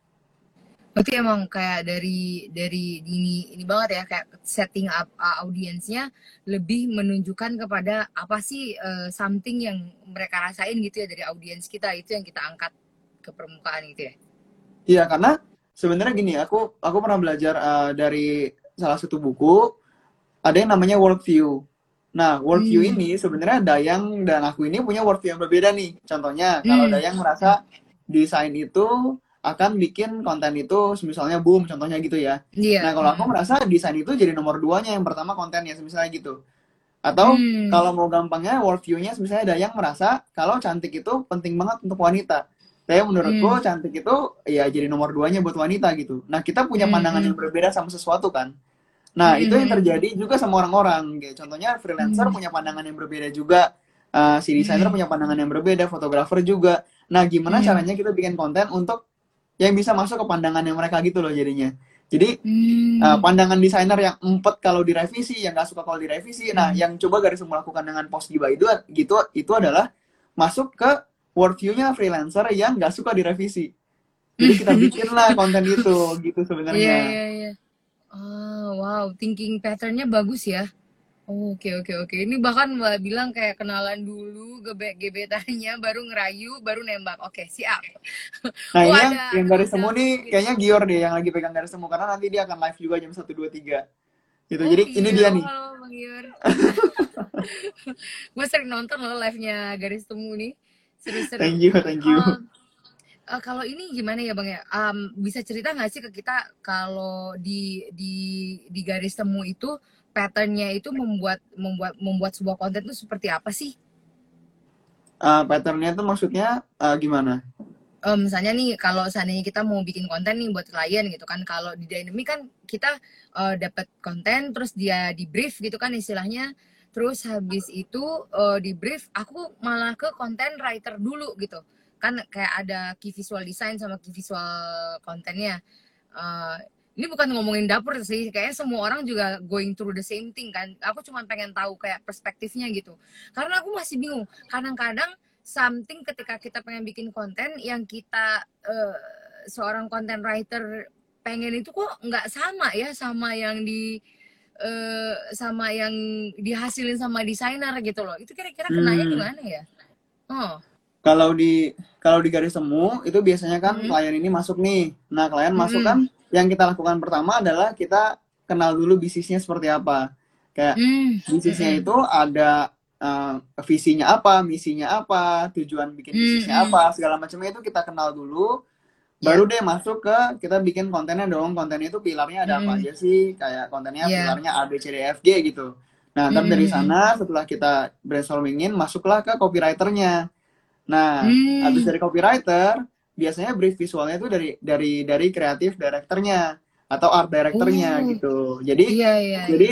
[0.95, 6.07] Berarti emang kayak dari dari ini ini banget ya kayak setting up uh, audiensnya
[6.47, 11.91] lebih menunjukkan kepada apa sih uh, something yang mereka rasain gitu ya dari audiens kita
[11.99, 12.71] itu yang kita angkat
[13.19, 14.13] ke permukaan gitu ya.
[14.85, 15.35] Iya, karena
[15.75, 19.75] sebenarnya gini, aku aku pernah belajar uh, dari salah satu buku,
[20.39, 21.59] ada yang namanya worldview.
[22.15, 22.95] Nah, worldview Hmm.
[22.95, 25.99] ini sebenarnya Dayang dan aku ini punya worldview yang berbeda nih.
[26.07, 26.93] Contohnya, kalau Hmm.
[26.95, 27.67] Dayang merasa
[28.07, 32.41] desain itu akan bikin konten itu misalnya boom, contohnya gitu ya.
[32.57, 32.81] Iya.
[32.81, 33.31] Nah, kalau aku Hmm.
[33.37, 36.41] merasa desain itu jadi nomor duanya, yang pertama kontennya, misalnya gitu.
[37.05, 37.69] Atau Hmm.
[37.69, 42.49] kalau mau gampangnya, worldview-nya misalnya Dayang merasa kalau cantik itu penting banget untuk wanita.
[42.89, 43.61] Saya menurutku Hmm.
[43.61, 44.15] cantik itu
[44.49, 46.25] ya jadi nomor duanya buat wanita gitu.
[46.25, 47.27] Nah, kita punya Hmm, pandangan hmm.
[47.29, 48.53] yang berbeda sama sesuatu kan.
[49.13, 49.77] Nah, itu yang Hmm.
[49.79, 51.21] terjadi juga sama orang-orang.
[51.37, 52.33] Contohnya freelancer Hmm.
[52.33, 53.77] punya pandangan yang berbeda juga.
[54.15, 54.95] Uh, si desainer Hmm.
[54.95, 56.87] punya pandangan yang berbeda, fotografer juga.
[57.11, 57.67] Nah, gimana Hmm.
[57.67, 59.05] caranya kita bikin konten untuk
[59.55, 61.71] yang bisa masuk ke pandangan yang mereka gitu loh jadinya.
[62.05, 63.01] Jadi Hmm.
[63.01, 66.53] Uh, pandangan desainer yang empet kalau direvisi, yang nggak suka kalau direvisi.
[66.53, 66.77] Nah, Hmm.
[66.77, 68.63] yang coba garis melakukan dengan post giba itu
[68.93, 69.89] gitu itu adalah
[70.33, 70.91] masuk ke
[71.33, 73.73] worldview-nya freelancer yang nggak suka direvisi.
[74.37, 76.77] Jadi kita bikinlah konten itu gitu Iya sebenarnya.
[76.77, 77.51] iya iya.
[78.15, 80.69] Oh, wow, thinking pattern-nya bagus ya.
[81.25, 82.15] Oh, Oke oke oke.
[82.21, 87.17] Ini bahkan Mbak bilang kayak kenalan dulu gebet gebetannya baru ngerayu baru nembak.
[87.25, 87.81] Oke, siap.
[88.75, 90.29] Nah, Oh, ini yang, ada yang garis temu nih gitu.
[90.29, 93.09] kayaknya Gior deh yang lagi pegang garis temu karena nanti dia akan live juga jam
[93.09, 93.89] 1 2 3.
[94.45, 94.61] Gitu.
[94.61, 95.43] Oh Jadi ini iya, dia oh, nih.
[95.49, 96.25] halo Bang Gior.
[98.37, 100.53] Gue sering nonton loh live-nya Garis Temu nih.
[101.01, 101.41] Seru-seru.
[101.41, 102.17] Thank you, thank you.
[102.21, 102.45] Um,
[103.25, 104.61] eh, kalau ini gimana ya Bang ya?
[104.69, 108.13] Um, bisa cerita nggak sih ke kita kalau di di
[108.69, 109.73] di Garis Temu itu
[110.15, 113.75] patternnya itu membuat membuat membuat sebuah konten itu seperti apa sih?
[115.19, 117.43] Uh, patternnya itu maksudnya uh, gimana?
[118.05, 121.73] Eh, misalnya nih kalau seandainya kita mau bikin konten nih buat klien gitu kan kalau
[121.73, 123.01] di Dynamic kan kita
[123.33, 126.53] eh, dapat konten terus dia di brief gitu kan istilahnya
[126.93, 131.65] terus habis itu eh, di brief aku malah ke konten writer dulu gitu
[131.97, 134.53] kan kayak ada key visual design sama key visual
[135.01, 135.65] kontennya
[136.15, 136.57] Eh,
[136.95, 140.71] ini bukan ngomongin dapur sih kayaknya semua orang juga going through the same thing kan
[140.79, 142.95] aku cuma pengen tahu kayak perspektifnya gitu
[143.35, 145.11] karena aku masih bingung kadang-kadang
[145.43, 148.95] something ketika kita pengen bikin konten yang kita eh,
[149.45, 150.89] seorang content writer
[151.21, 153.99] pengen itu kok nggak sama ya sama yang di
[154.57, 155.93] eh, sama yang
[156.39, 159.11] dihasilin sama desainer gitu loh itu kira-kira kenanya Hmm.
[159.11, 159.63] gimana ya
[160.31, 160.53] oh
[161.05, 161.69] Kalau di
[162.01, 163.85] kalau di garis temu itu biasanya kan Mm.
[163.85, 164.89] klien ini masuk nih.
[165.13, 165.85] Nah, klien masuk Mm-mm.
[165.85, 165.99] kan
[166.35, 170.11] yang kita lakukan pertama adalah kita kenal dulu bisnisnya seperti apa.
[170.51, 171.81] Kayak Hmm, bisnisnya mm-mm.
[171.83, 172.51] itu ada
[172.99, 176.71] uh, visinya apa, misinya apa, tujuan bikin bisnisnya Mm-mm.
[176.71, 178.63] apa, segala macamnya itu kita kenal dulu.
[179.23, 179.31] Ya.
[179.31, 181.55] Baru deh masuk ke kita bikin kontennya dong.
[181.55, 182.79] Kontennya itu pilarnya ada apa Mm.
[182.83, 183.33] aja sih?
[183.39, 184.27] Kayak kontennya Ya.
[184.27, 185.75] pilarnya A B C D E F G gitu.
[186.15, 186.71] Nah, ntar dari Mm-mm.
[186.71, 190.31] sana setelah kita brainstormingin masuklah ke copywriternya.
[190.87, 191.65] Nah, Hmm.
[191.65, 197.91] habis dari copywriter, biasanya brief visualnya itu dari dari dari kreatif directornya atau art directornya
[197.97, 198.07] Oh.
[198.11, 198.35] gitu.
[198.61, 199.41] Jadi Iya iya.
[199.41, 199.43] iya.
[199.49, 199.69] jadi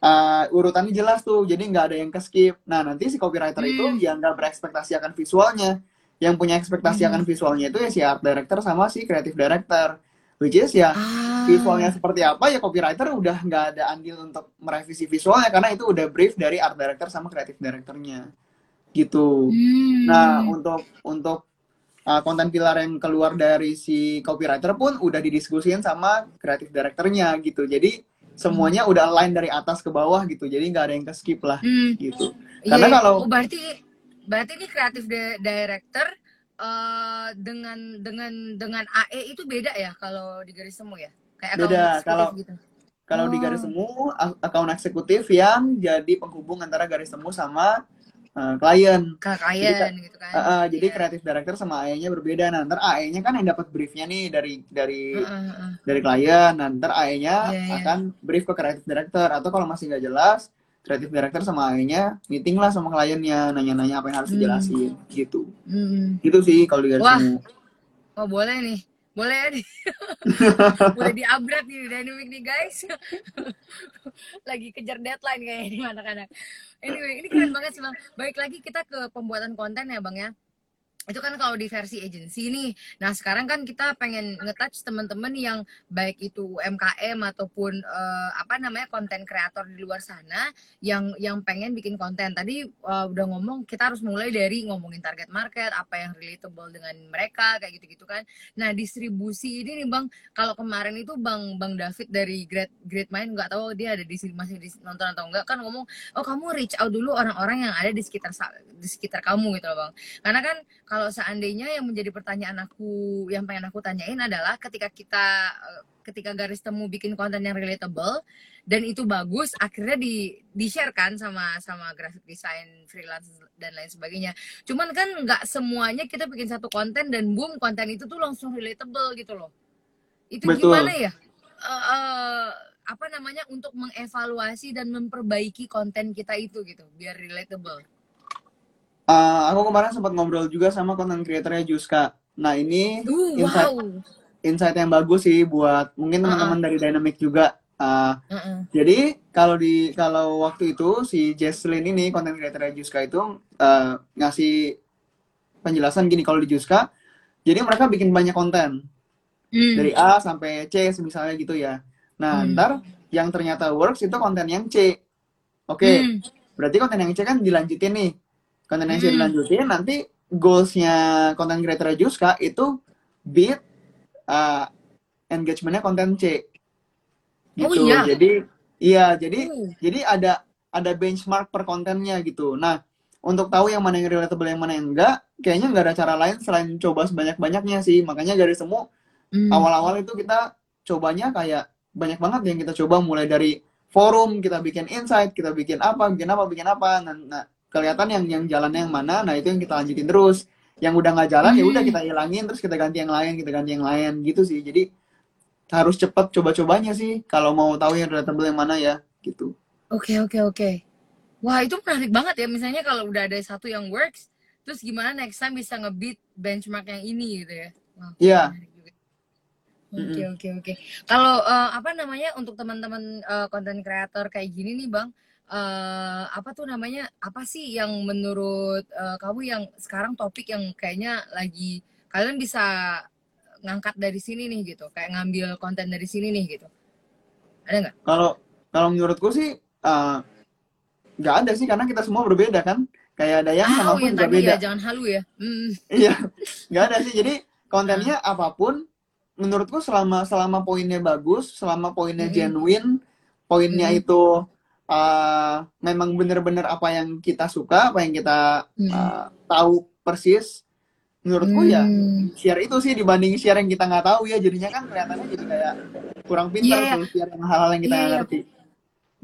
[0.00, 2.56] uh, urutannya jelas tuh, jadi nggak ada yang ke skip.
[2.64, 3.98] Nah, nanti si copywriter itu Hmm.
[3.98, 5.80] yang nggak berekspektasi akan visualnya,
[6.16, 7.10] yang punya ekspektasi Hmm.
[7.12, 10.00] akan visualnya itu ya si art director sama si creative director.
[10.34, 11.46] which is ya Ah.
[11.46, 16.10] visualnya seperti apa ya copywriter udah nggak ada andil untuk merevisi visualnya karena itu udah
[16.10, 18.28] brief dari art director sama creative directornya
[18.90, 19.48] gitu.
[19.48, 20.04] Hmm.
[20.04, 21.46] Nah untuk untuk
[22.04, 27.64] uh, konten pilar yang keluar dari si copywriter pun udah didiskusin sama creative directornya gitu.
[27.64, 30.44] Jadi semuanya udah align dari atas ke bawah gitu.
[30.44, 31.94] Jadi nggak ada yang ke skip lah Hmm.
[31.96, 32.34] gitu.
[32.62, 32.94] Iya, Karena iya.
[32.98, 33.60] kalau- oh, berarti
[34.24, 36.06] berarti ini kreatif di- director
[36.54, 41.10] eh, dengan dengan dengan AE itu beda ya kalau di garis temu ya?
[41.34, 42.54] Kayak Beda, kalau- gitu.
[43.04, 43.42] Kalau di Oh.
[43.42, 47.82] garis temu a- account eksekutif yang jadi penghubung antara garis temu sama
[48.34, 49.02] uh, klien.
[49.16, 50.32] Ke klien gitu kan.
[50.34, 50.94] Uh, uh, jadi Iya.
[50.94, 52.44] kreatif director sama AE-nya berbeda.
[52.50, 55.70] Nah, ntar AE-nya kan yang dapat briefnya nih dari dari Heeh, heeh.
[55.82, 56.52] dari klien.
[56.54, 57.74] Nah, ntar AE-nya Iya, iya.
[57.80, 59.26] akan brief ke kreatif director.
[59.28, 60.50] Atau kalau masih nggak jelas,
[60.82, 64.36] kreatif director sama AE-nya meeting lah sama kliennya, nanya-nanya apa yang harus Hmm.
[64.36, 65.48] dijelasin, gitu.
[65.64, 66.20] Hmm.
[66.20, 67.18] Gitu sih kalau di garis Wah.
[68.14, 68.78] Oh boleh nih,
[69.14, 69.66] boleh ya nih.
[70.98, 72.76] boleh di upgrade nih dynamic nih guys.
[74.48, 76.28] Lagi kejar deadline kayaknya nih anak-anak.
[76.82, 77.94] Anyway, ini keren banget sih bang.
[78.18, 80.28] Baik lagi kita ke pembuatan konten ya bang ya.
[81.04, 82.70] Itu kan kalau di versi agency nih.
[83.04, 85.58] Nah sekarang kan kita pengen nge-touch teman-teman yang
[85.92, 90.48] baik itu UMKM ataupun eh, apa namanya konten kreator di luar sana
[90.80, 92.32] yang yang pengen bikin konten.
[92.32, 96.96] Tadi eh, udah ngomong kita harus mulai dari ngomongin target market, apa yang relatable dengan
[97.12, 98.24] mereka kayak gitu-gitu kan.
[98.56, 103.36] Nah distribusi ini nih bang, kalau kemarin itu bang bang David dari Great Great Mind
[103.36, 105.84] nggak tahu dia ada di sini masih di, nonton atau enggak kan ngomong,
[106.16, 108.32] oh kamu reach out dulu orang-orang yang ada di sekitar
[108.80, 109.92] di sekitar kamu gitu loh bang.
[110.24, 110.56] Karena kan
[110.94, 116.30] kalau seandainya yang menjadi pertanyaan aku yang pengen aku tanyain adalah ketika kita eh, ketika
[116.38, 118.22] garis temu bikin konten yang relatable
[118.62, 123.26] dan itu bagus akhirnya di di share kan sama sama graphic design freelance
[123.58, 124.38] dan lain sebagainya.
[124.62, 129.18] Cuman kan nggak semuanya kita bikin satu konten dan boom konten itu tuh langsung relatable
[129.18, 129.50] gitu loh.
[130.30, 130.70] Itu Betul.
[130.70, 131.10] gimana ya?
[131.58, 132.50] Eh, eh,
[132.86, 137.82] apa namanya untuk mengevaluasi dan memperbaiki konten kita itu gitu biar relatable
[139.04, 142.16] Uh, aku kemarin sempat ngobrol juga sama content creatornya Juska.
[142.40, 143.68] Nah, ini uh Insight.
[143.68, 143.78] wow
[144.44, 147.56] insight yang bagus sih buat mungkin teman-teman dari Dynamic juga.
[147.80, 148.56] Uh, Heeh.
[148.76, 148.98] Jadi
[149.32, 154.76] kalau di kalau waktu itu si Jesslyn ini konten creator Juska itu uh, ngasih
[155.64, 156.92] penjelasan gini kalau di Juska,
[157.40, 158.84] jadi mereka bikin banyak konten
[159.54, 159.78] Hmm.
[159.78, 161.78] dari A sampai C misalnya gitu ya.
[162.18, 162.52] Nah Hmm.
[162.58, 162.70] ntar
[163.14, 164.98] yang ternyata works itu konten yang C.
[165.70, 166.18] Oke, Hmm.
[166.58, 168.10] berarti konten yang C kan dilanjutin nih.
[168.74, 169.14] Konten yang Hmm.
[169.14, 169.94] dilanjutin nanti
[170.26, 170.94] goalsnya
[171.38, 172.82] konten creator Juska itu
[173.22, 173.62] beat
[174.26, 174.66] uh,
[175.30, 176.42] engagementnya konten C.
[177.54, 177.86] Oh, Gitu.
[177.86, 178.02] iya?
[178.02, 178.30] Jadi
[178.82, 179.70] iya, jadi Uh.
[179.78, 180.32] jadi ada
[180.74, 182.58] ada benchmark per kontennya gitu.
[182.58, 182.82] Nah,
[183.22, 186.36] untuk tahu yang mana yang relatable yang mana yang enggak, kayaknya nggak ada cara lain
[186.42, 188.02] selain coba sebanyak-banyaknya sih.
[188.02, 188.90] Makanya dari semua
[189.30, 189.54] Hmm.
[189.54, 194.90] awal-awal itu kita cobanya kayak banyak banget yang kita coba mulai dari forum, kita bikin
[194.90, 196.98] insight, kita bikin apa, bikin apa, bikin apa.
[197.06, 200.46] Nah, nah, kelihatan yang yang jalannya yang mana, nah itu yang kita lanjutin terus.
[200.78, 201.70] Yang udah nggak jalan ya Hmm.
[201.74, 204.62] udah kita hilangin terus kita ganti yang lain, kita ganti yang lain gitu sih.
[204.62, 204.94] Jadi
[205.74, 209.54] harus cepat coba-cobanya sih kalau mau tahu yang relatable yang mana ya gitu.
[209.90, 210.70] Oke oke oke.
[211.42, 212.46] Wah itu menarik banget ya.
[212.46, 214.30] Misalnya kalau udah ada satu yang works,
[214.66, 217.68] terus gimana next time bisa ngebeat benchmark yang ini gitu ya?
[218.18, 218.42] Iya.
[219.94, 220.72] Oke oke oke.
[221.06, 225.08] Kalau eh, apa namanya untuk teman-teman konten kreator kayak gini nih bang,
[225.58, 227.02] eh, apa tuh namanya?
[227.26, 231.80] Apa sih yang menurut eh, kamu yang sekarang topik yang kayaknya lagi
[232.12, 232.64] kalian bisa
[233.64, 236.66] ngangkat dari sini nih gitu, kayak ngambil konten dari sini nih gitu.
[237.68, 237.96] Ada nggak?
[238.06, 238.30] Kalau
[238.74, 239.48] kalau menurutku sih
[239.88, 240.16] eh,
[241.20, 242.78] nggak ada sih karena kita semua berbeda kan.
[243.18, 244.54] Kayak ada yang Ah, sama oh pun tadi beda.
[244.54, 245.22] ya, jangan halu ya.
[245.38, 245.70] Hmm.
[245.92, 246.12] Iya,
[246.70, 247.12] nggak ada sih.
[247.20, 247.32] Jadi
[247.72, 248.74] kontennya apa pun,
[249.40, 252.34] menurutku selama selama poinnya bagus, selama poinnya Mm-mm.
[252.36, 252.88] genuine,
[253.50, 254.00] poinnya Mm-mm.
[254.00, 254.20] itu
[254.86, 258.90] uh, memang bener-bener apa yang kita suka, apa yang kita Mm.
[258.90, 260.62] uh, tahu persis.
[261.24, 262.36] Menurutku ya Hmm.
[262.36, 265.74] share itu sih dibanding share yang kita nggak tahu ya, jadinya kan kelihatannya jadi kayak
[266.28, 266.94] kurang pintar Iya, iya.
[267.00, 268.18] tuh share yang hal-hal yang kita nggak iya.
[268.20, 268.38] ngerti.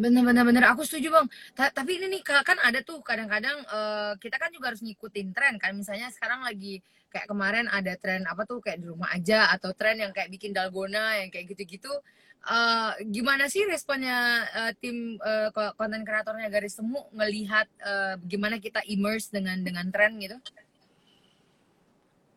[0.00, 1.26] Bener bener bener aku setuju bang.
[1.52, 5.28] Ta- tapi ini nih ka- kan ada tuh kadang-kadang eh, kita kan juga harus ngikutin
[5.36, 5.76] tren kan.
[5.76, 6.80] Misalnya sekarang lagi
[7.12, 10.56] kayak kemarin ada tren apa tuh kayak di rumah aja atau tren yang kayak bikin
[10.56, 11.92] dalgona yang kayak gitu-gitu.
[12.40, 18.56] Eh, gimana sih responnya eh, tim eh, ko- konten kreatornya garis temu ngelihat eh, gimana
[18.56, 20.40] kita immerse dengan dengan tren gitu?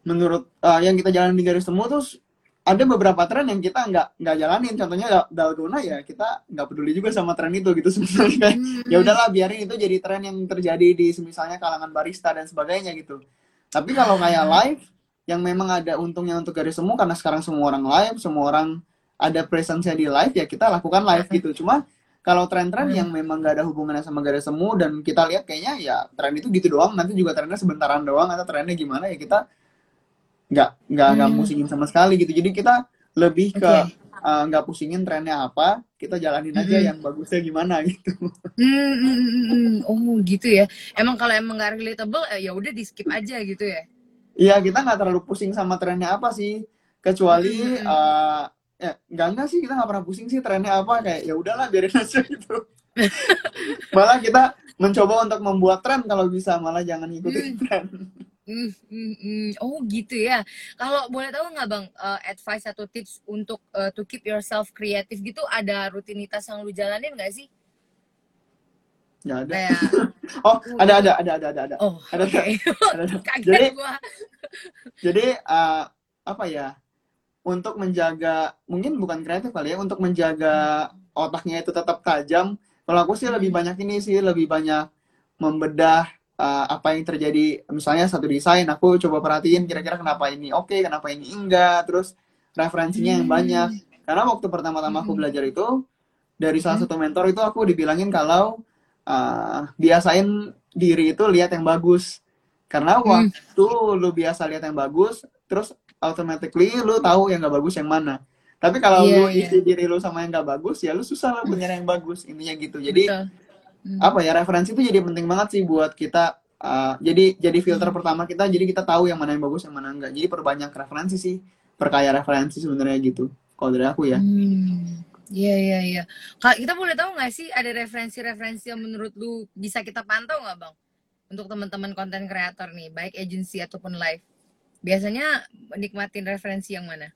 [0.03, 2.19] menurut uh, yang kita jalan di garis temu terus
[2.67, 6.91] ada beberapa tren yang kita nggak nggak jalanin contohnya Dal- dalgona ya kita nggak peduli
[6.91, 8.83] juga sama tren itu gitu sebenarnya kayak Hmm.
[8.91, 13.23] ya udahlah biarin itu jadi tren yang terjadi di misalnya kalangan barista dan sebagainya gitu
[13.71, 14.83] tapi kalau kayak live
[15.23, 18.83] yang memang ada untungnya untuk garis temu karena sekarang semua orang live, semua orang
[19.17, 21.63] ada presence di live ya kita lakukan live gitu.
[21.63, 21.85] Cuma
[22.23, 22.97] kalau tren-tren Hmm.
[23.03, 26.47] yang memang gak ada hubungannya sama garis temu dan kita lihat kayaknya ya tren itu
[26.51, 29.43] gitu doang, nanti juga trennya sebentaran doang atau trennya gimana ya kita
[30.53, 31.37] nggak nggak nggak Hmm.
[31.39, 32.31] musingin sama sekali gitu.
[32.31, 32.85] Jadi kita
[33.19, 33.93] lebih ke Oke.
[34.23, 36.87] uh, nggak pusingin trennya apa, kita jalanin aja Mm-mm.
[36.89, 38.11] yang bagusnya gimana gitu.
[38.55, 39.75] Hmm, hmm, hmm, hmm.
[39.89, 40.65] oh gitu ya.
[40.95, 43.81] Emang kalau emang nggak relatable, eh, ya udah di skip aja gitu ya.
[44.33, 46.65] Iya kita nggak terlalu pusing sama trennya apa sih,
[47.01, 47.85] kecuali Hmm.
[47.85, 48.45] uh,
[48.83, 51.95] ya nggak nggak sih kita nggak pernah pusing sih trennya apa kayak ya udahlah biarin
[51.95, 52.67] aja gitu.
[53.95, 57.85] malah kita mencoba untuk membuat tren kalau bisa malah jangan ngikutin tren.
[58.43, 59.49] Hmm, hmm, hmm.
[59.63, 60.43] Oh gitu ya.
[60.75, 65.23] Kalau boleh tahu nggak bang, eh, advice atau tips untuk eh, to keep yourself creative
[65.23, 67.47] gitu, ada rutinitas yang lu jalanin nggak sih?
[69.23, 69.51] Nggak ada.
[69.55, 69.79] Kayak,
[70.47, 71.75] Oh ada ada ada ada ada ada.
[71.83, 72.41] oh Ada, oke.
[72.95, 73.17] ada, ada.
[73.43, 73.93] Jadi gua.
[74.99, 75.83] jadi uh,
[76.23, 76.67] apa ya
[77.43, 82.55] untuk menjaga mungkin bukan kreatif kali ya untuk menjaga otaknya itu tetap tajam
[82.87, 84.87] kalau aku sih lebih banyak ini sih lebih banyak
[85.37, 86.07] membedah
[86.39, 91.11] uh, apa yang terjadi misalnya satu desain aku coba perhatiin kira-kira kenapa ini oke kenapa
[91.11, 92.15] ini enggak terus
[92.55, 93.35] referensinya yang Hmm.
[93.35, 93.69] banyak
[94.03, 95.19] karena waktu pertama-tama aku Hmm.
[95.23, 95.83] belajar itu
[96.39, 96.85] dari salah Hmm.
[96.87, 98.63] satu mentor itu aku dibilangin kalau
[99.03, 100.27] uh, biasain
[100.71, 102.23] diri itu lihat yang bagus
[102.71, 103.67] karena waktu
[103.99, 108.19] lu biasa lihat yang bagus terus automatically lu tahu yang gak bagus yang mana
[108.59, 109.47] tapi kalau Iya, lu iya.
[109.47, 112.53] isi diri lu sama yang gak bagus ya lu susah lah punya yang bagus intinya
[112.53, 113.23] gitu jadi Betul.
[113.83, 113.99] Hmm.
[113.99, 117.97] apa ya referensi itu jadi penting banget sih buat kita uh, jadi jadi filter Hmm.
[117.99, 121.19] pertama kita jadi kita tahu yang mana yang bagus yang mana enggak jadi perbanyak referensi
[121.19, 121.35] sih
[121.75, 125.03] perkaya referensi sebenarnya gitu kalau dari aku ya Hmm.
[125.33, 126.03] Iya iya iya.
[126.37, 130.57] Kak, kita boleh tahu nggak sih ada referensi-referensi yang menurut lu bisa kita pantau nggak
[130.61, 130.73] bang?
[131.33, 134.21] Untuk teman-teman konten kreator nih, baik agency ataupun live.
[134.83, 137.09] Biasanya nikmatin referensi yang mana?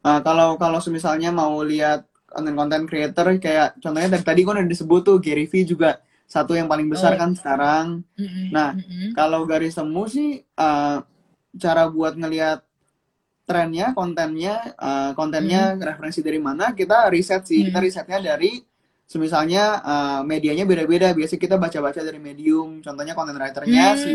[0.00, 5.00] Uh, kalau kalau misalnya mau lihat konten-konten creator kayak contohnya dari tadi kan udah disebut
[5.02, 7.18] tuh Gary Vee juga satu yang paling besar Oh.
[7.18, 9.14] kan sekarang Mm-mm, Nah, mm-mm.
[9.14, 11.02] kalau garis temu sih uh,
[11.56, 12.62] cara buat ngelihat
[13.46, 17.66] trennya, kontennya, uh, kontennya referensi dari mana kita riset sih.
[17.66, 17.86] Kita Hmm.
[17.86, 18.58] risetnya dari
[19.06, 21.14] semisalnya uh, medianya beda-beda.
[21.14, 22.82] Biasanya kita baca-baca dari Medium.
[22.82, 24.02] Contohnya konten writernya Hmm.
[24.02, 24.12] si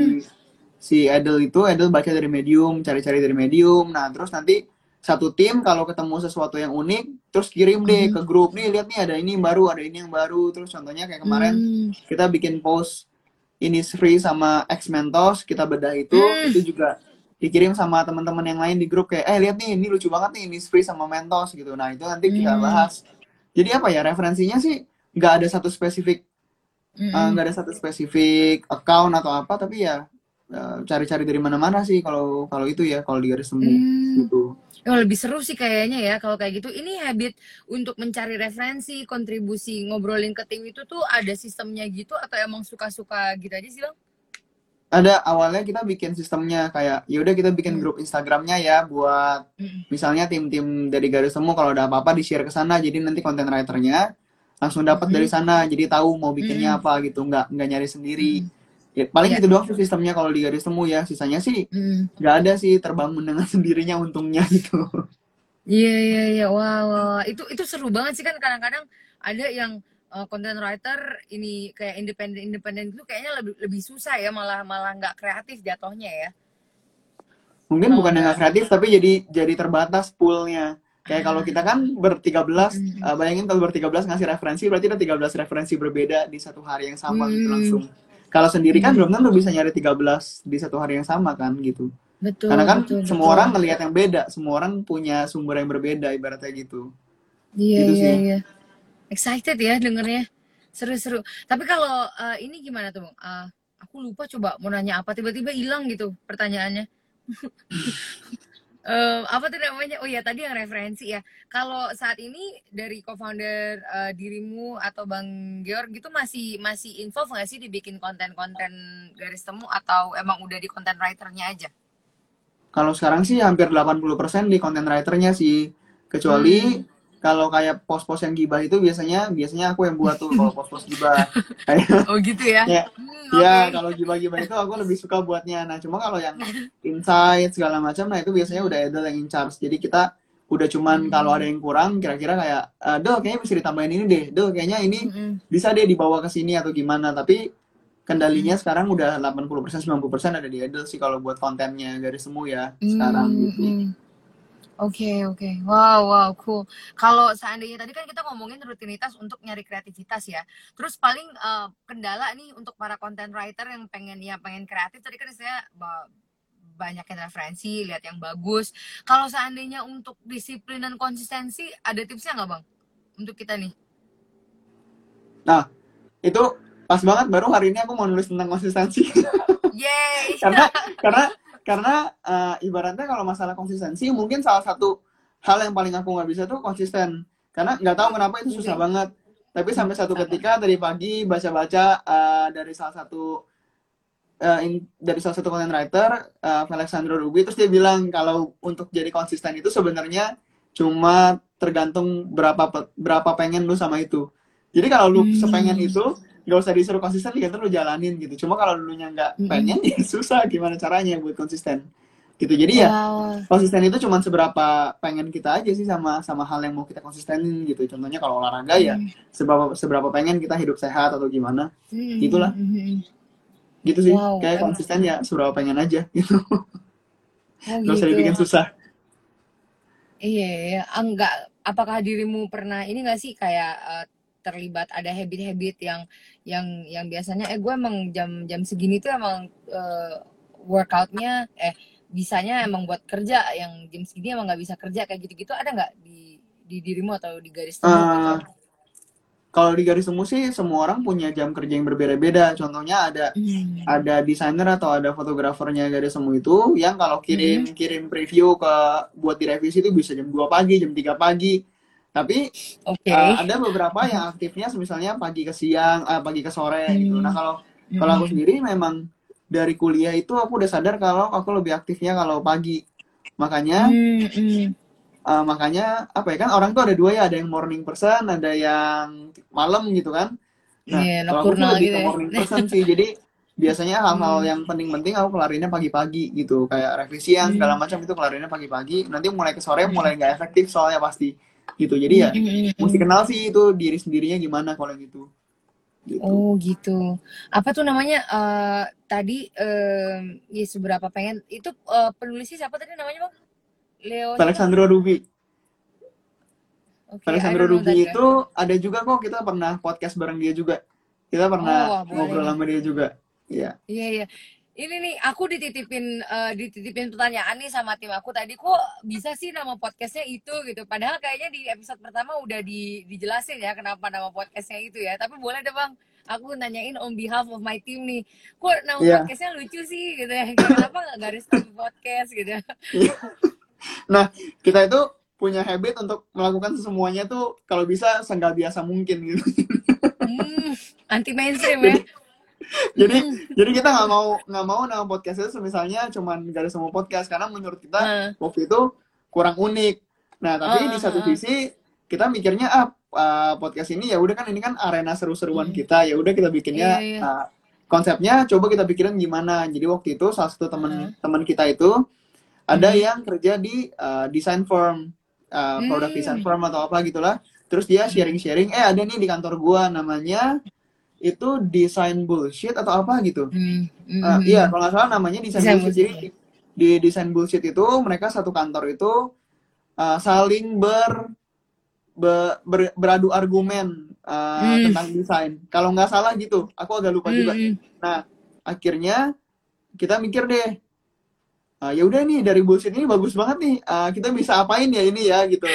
[0.82, 3.94] si Edel itu Edel baca dari Medium, cari-cari dari Medium.
[3.94, 4.65] Nah, terus nanti
[4.98, 8.13] satu tim kalau ketemu sesuatu yang unik, terus kirim deh Hmm.
[8.17, 10.50] ke grup nih, lihat nih ada ini yang baru, ada ini yang baru.
[10.50, 11.89] Terus contohnya kayak kemarin Hmm.
[12.10, 13.06] kita bikin post
[13.62, 16.50] ini free sama X Mentos kita bedah itu Hmm.
[16.50, 16.98] itu juga
[17.38, 20.44] dikirim sama teman-teman yang lain di grup kayak eh lihat nih ini lucu banget nih
[20.50, 22.62] ini free sama Mentos gitu nah itu nanti kita Hmm.
[22.62, 23.06] bahas
[23.54, 24.82] jadi apa ya referensinya sih
[25.13, 26.26] nggak ada satu spesifik
[26.98, 30.10] eh, nggak ada satu spesifik account atau apa tapi ya
[30.58, 34.18] eh, cari-cari dari mana-mana sih kalau kalau itu ya kalau di garis temu Hmm.
[34.20, 34.36] gitu
[34.90, 36.70] Oh, lebih seru sih kayaknya ya kalau kayak gitu.
[36.74, 37.34] Ini habit
[37.70, 43.38] untuk mencari referensi, kontribusi, ngobrolin ke tim itu tuh ada sistemnya gitu atau emang suka-suka
[43.38, 43.96] gitu aja sih bang?
[44.92, 47.82] ada awalnya kita bikin sistemnya kayak yaudah kita bikin Hmm.
[47.82, 49.88] grup Instagramnya ya buat Mm-mm.
[49.88, 53.48] misalnya tim-tim dari garis temu kalau ada apa-apa di share ke sana jadi nanti konten
[53.48, 54.12] writernya
[54.62, 55.16] langsung dapat Mhm.
[55.16, 56.78] dari sana jadi tahu mau bikinnya Mhm.
[56.84, 58.34] apa gitu nggak nggak nyari sendiri
[58.91, 59.38] ya, paling Iya.
[59.38, 62.12] gitu doang sih sistemnya kalau di garis temu ya sisanya sih Mm.
[62.15, 64.88] nggak ada sih terbangun dengan sendirinya untungnya gitu
[65.62, 67.23] Iya iya iya wah, wah wah.
[67.23, 68.82] itu itu seru banget sih kan kadang-kadang
[69.19, 69.77] ada yang
[70.10, 70.97] uh, content writer
[71.30, 76.10] ini kayak independen independen itu kayaknya lebih lebih susah ya malah malah nggak kreatif jatuhnya
[76.10, 76.30] ya.
[77.67, 82.41] mungkin Kalau bukan nggak- kreatif tapi jadi jadi terbatas poolnya kayak kalau kita kan bertiga
[82.41, 86.62] belas eh, bayangin kalau bertiga belas ngasih referensi berarti ada 13 referensi berbeda di satu
[86.62, 87.54] hari yang sama gitu Hmm.
[87.54, 87.84] langsung
[88.32, 89.04] kalau sendiri kan Hmm.
[89.06, 92.54] belum tentu bisa nyari 13 di satu hari yang sama kan gitu Betul.
[92.54, 93.34] Karena kan betul, semua betul.
[93.34, 96.94] orang ngelihat yang beda, semua orang punya sumber yang berbeda ibaratnya gitu.
[97.58, 98.13] Iya Gitu iya sih.
[98.22, 98.38] iya.
[99.10, 100.30] Excited ya dengernya.
[100.70, 101.26] Seru-seru.
[101.50, 103.17] Tapi kalau uh, ini gimana tuh, Bang?
[103.17, 103.50] Uh,
[103.82, 106.86] aku lupa coba mau nanya apa tiba-tiba hilang gitu pertanyaannya.
[108.82, 110.02] Eh, apa tuh namanya?
[110.02, 111.22] Oh ya tadi yang referensi ya.
[111.54, 117.46] Kalau saat ini dari co-founder uh, dirimu atau Bang Georg gitu masih masih involve nggak
[117.46, 118.74] sih dibikin konten-konten
[119.13, 121.70] garis temu atau emang udah di content writernya aja?
[122.74, 125.70] Kalau sekarang sih hampir 80% di content writernya sih.
[126.10, 126.90] Kecuali Hmm.
[127.21, 131.29] Kalau kayak post-post yang gibah itu biasanya biasanya aku yang buat tuh kalau post-post gibah.
[131.63, 132.63] Kayak Oh gitu ya?
[132.65, 135.63] ya, Hmm, ya kalau gibah-gibah itu aku lebih suka buatnya.
[135.63, 136.36] Nah, cuma kalau yang
[136.81, 139.55] insight segala macam nah itu biasanya udah Edel yang in charge.
[139.55, 140.17] Jadi kita
[140.49, 141.12] udah cuman Hmm.
[141.13, 144.23] kalau ada yang kurang kira-kira kayak "Eh, Del kayaknya bisa ditambahin ini deh.
[144.34, 145.31] Del kayaknya ini Mm-mm.
[145.47, 147.53] bisa deh dibawa ke sini atau gimana tapi
[148.03, 152.75] kendalinya sekarang udah 80% 90% ada di Idol sih kalau buat kontennya garis temu ya
[152.84, 153.62] sekarang Hmm, gitu.
[153.63, 153.86] hmm.
[154.82, 156.65] Oke oke, wow wow cool.
[156.98, 160.41] Kalau seandainya tadi kan kita ngomongin rutinitas untuk nyari kreativitas ya.
[160.74, 165.22] Terus paling eh, kendala nih untuk para content writer yang pengen ya pengen kreatif tadi
[165.22, 166.10] kan saya ba-
[166.82, 168.74] banyak yang referensi, lihat yang bagus.
[169.06, 172.63] Kalau seandainya untuk disiplin dan konsistensi, ada tipsnya nggak bang?
[173.22, 173.70] Untuk kita nih.
[175.46, 175.70] Nah,
[176.26, 176.41] itu
[176.89, 179.06] pas banget baru hari ini aku mau nulis tentang konsistensi.
[179.78, 180.26] Yay!
[180.41, 181.30] karena karena
[181.62, 185.00] karena eh, ibaratnya kalau masalah konsistensi mungkin salah satu
[185.41, 187.24] hal yang paling aku nggak bisa tuh konsisten.
[187.52, 189.10] Karena nggak tahu kenapa itu susah banget.
[189.52, 193.43] Tapi sampai satu ketika tadi pagi baca-baca eh, dari salah satu
[194.41, 198.89] eh, in- dari salah satu content writer eh, Alexandro Ruby terus dia bilang kalau untuk
[198.89, 200.38] jadi konsisten itu sebenarnya
[200.71, 204.32] cuma tergantung berapa berapa pengen lu sama itu.
[204.71, 205.36] Jadi kalau lu Hmm.
[205.36, 209.77] sepengen itu nggak usah disuruh konsisten ya lu jalanin gitu cuma kalau dulunya nggak pengen
[209.93, 211.86] ya susah gimana caranya buat konsisten
[212.41, 213.45] gitu jadi ya Wow.
[213.45, 217.69] konsisten itu cuma seberapa pengen kita aja sih sama sama hal yang mau kita konsistenin
[217.69, 219.13] gitu contohnya kalau olahraga ya Hmm.
[219.30, 222.49] seberapa seberapa pengen kita hidup sehat atau gimana Hmm, Itulah.
[222.58, 222.97] hmm, hmm, hmm.
[223.86, 226.41] gitu sih Wow, kayak konsisten ya seberapa pengen aja gitu
[227.69, 228.13] Oh nggak usah gitu.
[228.17, 228.65] dibikin susah
[230.21, 230.82] Iya, iya.
[230.93, 231.34] Ah, Enggak,
[231.65, 234.06] apakah dirimu pernah ini enggak sih kayak eh,
[234.41, 236.01] terlibat ada habit-habit yang
[236.43, 240.15] yang yang biasanya eh gue emang jam jam segini tuh emang eh,
[240.65, 241.73] workoutnya eh
[242.12, 245.91] bisanya emang buat kerja yang jam segini emang nggak bisa kerja kayak gitu-gitu ada nggak
[246.04, 248.36] di di dirimu atau di garis temu gitu?
[248.36, 248.39] Eh,
[249.51, 253.84] kalau di garis temu sih semua orang punya jam kerja yang berbeda-beda contohnya ada Hmm.
[253.84, 258.73] ada desainer atau ada fotografernya garis temu itu yang kalau kirim kirim preview ke
[259.15, 261.63] buat direvisi itu bisa jam 2 pagi, jam 3 pagi.
[262.12, 262.52] Tapi
[262.84, 263.08] Oke.
[263.08, 267.15] uh, ada beberapa yang aktifnya misalnya pagi ke siang, uh, pagi ke sore gitu.
[267.17, 267.24] Hmm.
[267.24, 267.54] Nah, kalau
[267.91, 269.08] kalau aku sendiri memang
[269.47, 272.84] dari kuliah itu aku udah sadar kalau aku lebih aktifnya kalau pagi.
[273.39, 274.65] Makanya Hmm, hmm.
[275.24, 278.52] uh, makanya apa ya kan orang tuh ada dua ya, ada yang morning person, ada
[278.52, 280.36] yang malam gitu kan.
[280.91, 282.06] Nah, Iya, kalau aku lebih gitu ke ya.
[282.12, 282.84] morning person sih.
[282.84, 283.08] Jadi
[283.56, 284.47] biasanya hal-hal Hmm.
[284.47, 286.67] yang penting-penting aku kelarinnya pagi-pagi gitu.
[286.67, 287.82] Kayak revisian segala Hmm.
[287.88, 289.08] macam itu kelarinnya pagi-pagi.
[289.08, 291.36] Nanti mulai ke sore mulai nggak efektif soalnya pasti
[291.77, 291.95] gitu.
[291.99, 292.29] Jadi ya
[292.79, 295.27] mesti kenal sih itu diri sendirinya gimana kalau gitu.
[296.01, 296.17] Gitu.
[296.25, 297.21] Oh gitu.
[297.53, 298.25] Apa tuh namanya?
[298.25, 303.34] eh tadi em, ya seberapa pengen itu eh, penulisnya siapa tadi namanya bang?
[304.01, 304.34] Leo?
[304.34, 305.21] Alexandro Ruby.
[307.12, 310.81] Oke, I Alexandro Ruby itu ada juga kok kita pernah podcast bareng dia juga.
[311.29, 313.07] Kita Oh, pernah boleh ngobrol sama dia juga.
[313.51, 313.69] Iya.
[313.86, 314.25] Iya iya.
[314.71, 319.51] Ini nih aku dititipin eh, dititipin pertanyaan nih sama tim aku tadi kok bisa sih
[319.51, 320.88] nama podcastnya itu gitu.
[320.88, 325.19] Padahal kayaknya di episode pertama udah di, dijelasin ya kenapa nama podcastnya itu ya.
[325.19, 325.91] Tapi boleh deh bang,
[326.23, 328.23] aku nanyain on behalf of my team nih.
[328.57, 329.15] Kok nama Iya.
[329.27, 330.45] podcastnya lucu sih gitu ya.
[330.55, 332.55] Kenapa nggak garis podcast gitu?
[334.07, 334.31] Nah,
[334.63, 335.01] kita itu
[335.36, 339.43] punya habit untuk melakukan semuanya tuh kalau bisa seenggak biasa mungkin gitu.
[340.21, 340.71] Hmm,
[341.12, 341.97] anti mainstream ya.
[343.00, 343.17] jadi
[343.52, 347.47] jadi kita nggak mau nggak mau nama podcast itu misalnya cuman garis semua podcast karena
[347.47, 348.30] menurut kita Heeh.
[348.38, 348.80] waktu itu
[349.30, 349.95] kurang unik.
[350.41, 351.36] Nah, tapi di Heeh, satu heeh.
[351.36, 351.54] sisi
[352.06, 355.76] kita mikirnya ah uh, podcast ini ya udah kan ini kan arena seru-seruan Hmm.
[355.76, 357.19] kita ya udah kita bikinnya Iya, iya.
[357.24, 357.45] uh,
[357.88, 359.67] konsepnya coba kita pikirin gimana.
[359.67, 362.04] Jadi waktu itu salah satu teman teman kita itu
[362.65, 363.00] ada Hmm.
[363.00, 365.12] yang kerja di uh, design firm,
[365.50, 366.19] uh, product Hmm.
[366.19, 367.36] design firm atau apa gitulah.
[367.67, 370.60] Terus dia sharing-sharing, eh ada nih di kantor gua namanya
[371.21, 373.47] itu design bullshit atau apa gitu.
[373.53, 374.43] Hmm, hmm, Uh, hmm.
[374.43, 376.10] iya, kalau nggak salah namanya design Design bullshit.
[376.10, 376.27] Jadi
[376.71, 379.12] di design bullshit itu mereka satu kantor itu
[379.95, 381.29] uh, saling ber,
[382.12, 384.84] be- ber- beradu argumen uh, Hmm.
[384.89, 385.51] tentang desain.
[385.69, 387.53] Kalau nggak salah gitu, aku agak lupa Hmm, juga.
[387.53, 387.73] hmm.
[388.01, 388.19] Nah,
[388.62, 389.17] akhirnya
[389.93, 390.69] kita mikir deh,
[391.77, 395.01] "Ah, ya udah nih dari bullshit ini bagus banget nih, Ah, kita bisa apain ya
[395.01, 395.69] ini ya gitu.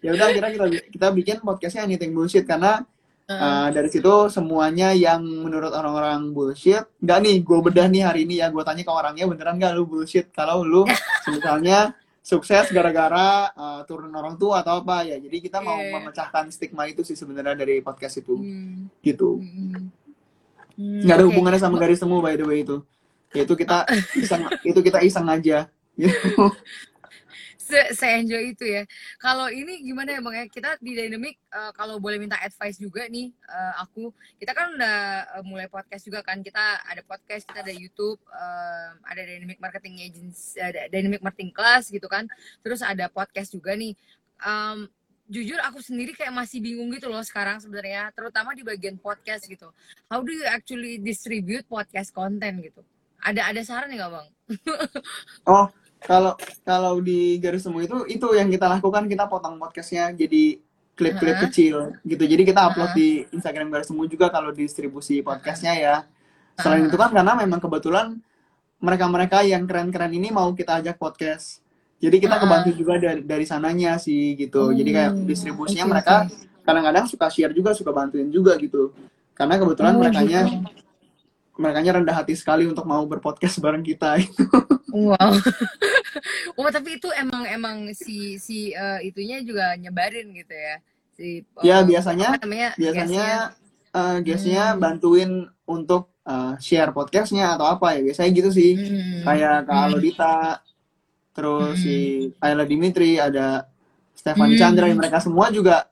[0.00, 2.82] Ya udah akhirnya kita kita bikin podcastnya anything bullshit karena.
[3.30, 8.42] Uh, dari situ semuanya yang menurut orang-orang bullshit nggak nih gue bedah nih hari ini
[8.42, 10.82] ya gue tanya ke orangnya beneran nggak lu bullshit kalau lu
[11.30, 11.94] misalnya
[12.26, 15.94] sukses gara-gara uh, turun orang tua atau apa ya jadi kita mau iya.
[15.94, 19.78] memecahkan stigma itu sih sebenarnya dari podcast itu Hmm, gitu hmm,
[20.74, 21.00] hmm.
[21.06, 21.30] nggak ada Oke.
[21.30, 22.82] hubungannya sama garis temu by the way itu
[23.30, 23.86] ya itu kita
[24.26, 26.50] iseng itu kita iseng aja gitu.
[27.94, 28.82] se enjoy itu ya.
[29.20, 30.46] Kalau ini gimana ya bang ya?
[30.50, 34.10] Kita di Dynamic eh, kalau boleh minta advice juga nih eh, aku.
[34.38, 34.98] Kita kan udah
[35.38, 36.42] eh, mulai podcast juga kan.
[36.42, 41.88] Kita ada podcast, kita ada YouTube, eh, ada Dynamic Marketing Agency, ada Dynamic Marketing Class
[41.88, 42.26] gitu kan.
[42.60, 43.94] Terus ada podcast juga nih.
[44.40, 44.88] Em,
[45.30, 49.70] jujur aku sendiri kayak masih bingung gitu loh sekarang sebenarnya, terutama di bagian podcast gitu.
[50.10, 52.82] How do you actually distribute podcast content gitu?
[53.22, 54.28] Ada ada saran nggak bang?
[55.54, 56.32] oh kalau
[56.64, 60.56] kalau di garis temu itu itu yang kita lakukan kita potong podcastnya jadi
[60.96, 61.44] klip-klip Heeh.
[61.48, 62.24] kecil gitu.
[62.28, 63.24] Jadi kita upload Heeh.
[63.24, 65.96] di Instagram garis temu juga kalau distribusi podcastnya ya.
[66.60, 66.92] Selain Heeh.
[66.92, 68.20] itu kan karena memang kebetulan
[68.80, 71.60] mereka-mereka yang keren-keren ini mau kita ajak podcast.
[72.00, 72.44] Jadi kita Heeh.
[72.44, 74.72] kebantu juga dari dari sananya sih gitu.
[74.72, 76.14] Jadi kayak Oh, distribusinya oke mereka
[76.64, 78.92] kadang-kadang suka share juga, suka bantuin juga gitu.
[79.32, 80.68] Karena kebetulan Oh merekanya gitu.
[81.60, 84.16] merekanya rendah hati sekali untuk mau berpodcast bareng kita.
[84.92, 85.30] Wow.
[86.58, 90.76] Oh tapi itu emang emang si si eh, itunya juga nyebarin gitu ya.
[91.14, 94.20] Si Ya eh, biasanya namanya biasanya guestnya.
[94.20, 94.80] guestnya Hmm.
[94.80, 95.30] bantuin
[95.64, 99.22] untuk eh, share podcastnya atau apa ya biasanya gitu sih Hmm.
[99.24, 100.58] kayak Kak Hmm.
[101.30, 101.82] Terus Hmm.
[101.82, 101.96] si
[102.42, 103.70] Ayla Dimitri ada
[104.12, 104.98] Stefan Chandra Hmm.
[104.98, 105.86] mereka semua juga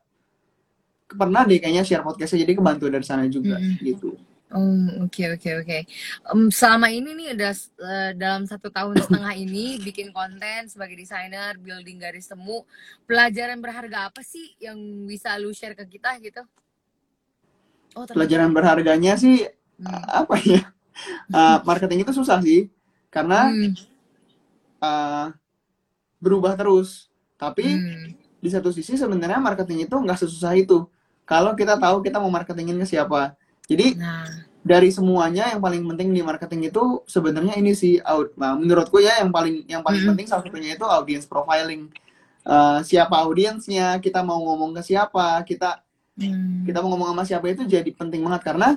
[1.09, 3.80] pernah deh kayaknya share podcastnya jadi kebantu dari sana juga Hmm.
[3.80, 4.12] gitu
[4.49, 5.78] Oh, oke oke oke.
[6.32, 7.53] Em, selama ini nih udah
[7.84, 12.64] eh, dalam satu tahun setengah ini bikin konten sebagai desainer, building garis temu,
[13.05, 16.40] pelajaran berharga apa sih yang bisa lu share ke kita gitu?
[17.96, 18.14] Oh, ternyata.
[18.16, 19.44] pelajaran berharganya sih
[19.78, 20.03] Hmm.
[20.11, 20.62] apa ya
[21.30, 22.66] Eh, marketing itu susah sih
[23.14, 23.70] karena Hmm.
[24.82, 25.26] eh,
[26.18, 28.14] berubah terus tapi Hmm.
[28.42, 30.86] di satu sisi sebenarnya marketing itu nggak sesusah itu
[31.26, 33.34] kalau kita tahu kita mau marketingin ke siapa
[33.71, 34.27] jadi Nah,
[34.64, 39.23] dari semuanya yang paling penting di marketing itu sebenarnya ini sih aud nah, menurutku ya
[39.23, 40.11] yang paling yang paling Mm-mm.
[40.12, 41.89] penting salah satunya itu audience profiling
[42.49, 45.85] Eh, siapa audiensnya kita mau ngomong ke siapa kita
[46.16, 46.64] hmm.
[46.64, 48.69] kita mau ngomong sama siapa itu jadi penting banget karena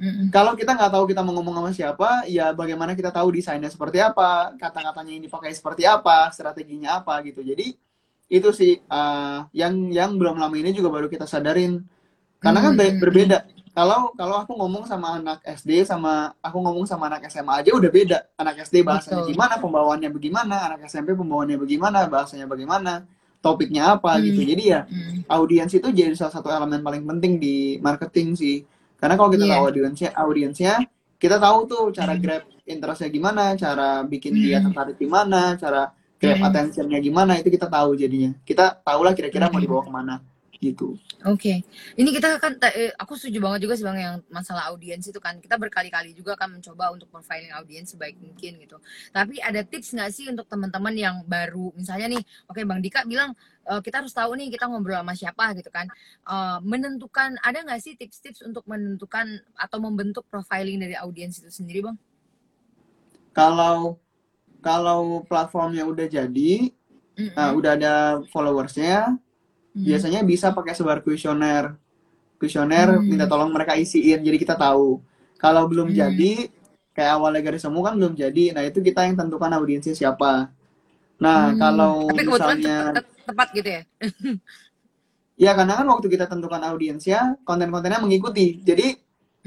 [0.00, 0.28] Mm-mm.
[0.32, 4.00] kalau kita nggak tahu kita mau ngomong sama siapa ya bagaimana kita tahu desainnya seperti
[4.00, 7.76] apa kata-katanya yang dipakai seperti apa strateginya apa gitu jadi
[8.32, 11.84] itu sih eh, yang yang belum lama ini juga baru kita sadarin
[12.40, 13.00] karena kan be- Hmm.
[13.00, 13.38] berbeda
[13.76, 17.90] kalau kalau aku ngomong sama anak SD sama aku ngomong sama anak SMA aja udah
[17.92, 19.36] beda anak SD bahasanya Betul.
[19.36, 23.04] gimana pembawaannya bagaimana anak SMP pembawaannya bagaimana bahasanya bagaimana
[23.44, 24.24] topiknya apa Hmm.
[24.24, 25.28] gitu jadi ya Hmm.
[25.28, 28.64] audiens itu jadi salah satu elemen paling penting di marketing sih
[28.96, 29.52] karena kalau kita Iya.
[29.54, 30.72] tahu audiensnya audiensnya
[31.16, 32.22] kita tahu tuh cara Hmm.
[32.24, 34.72] grab interestnya gimana cara bikin dia Hmm.
[34.72, 36.48] tertarik gimana cara grab Hmm.
[36.48, 39.64] attentionnya gimana itu kita tahu jadinya kita tahulah kira-kira mau Hmm.
[39.68, 40.14] dibawa ke mana
[40.60, 41.64] gitu Oke,
[41.96, 45.40] ini kita kan, eh, aku setuju banget juga sih bang yang masalah audiens itu kan
[45.40, 48.76] kita berkali-kali juga kan mencoba untuk profiling audiens sebaik mungkin gitu.
[49.10, 53.32] Tapi ada tips nggak sih untuk teman-teman yang baru, misalnya nih, oke bang Dika bilang
[53.66, 55.88] eh, kita harus tahu nih kita ngobrol sama siapa gitu kan,
[56.26, 59.26] Eh, menentukan ada nggak sih tips-tips untuk menentukan
[59.56, 61.96] atau membentuk profiling dari audiens itu sendiri bang?
[63.36, 64.00] kalau
[64.64, 66.72] kalau platformnya udah jadi
[67.16, 67.32] Mm-mm.
[67.36, 67.94] nah, udah ada
[68.32, 69.16] followersnya
[69.76, 69.84] Mm.
[69.84, 71.76] biasanya bisa pakai sebar kuesioner
[72.40, 73.04] kuesioner Hmm.
[73.04, 75.00] minta tolong mereka isiin jadi kita tahu
[75.36, 75.96] kalau belum Hmm.
[75.96, 76.48] jadi
[76.96, 80.48] kayak awalnya garis temu kan belum jadi nah itu kita yang tentukan audiensnya siapa
[81.16, 81.60] nah Hmm.
[81.60, 83.82] kalau Tapi misalnya tepat, tepat gitu ya?
[85.36, 88.96] ya karena kan waktu kita tentukan audiensnya konten-kontennya mengikuti jadi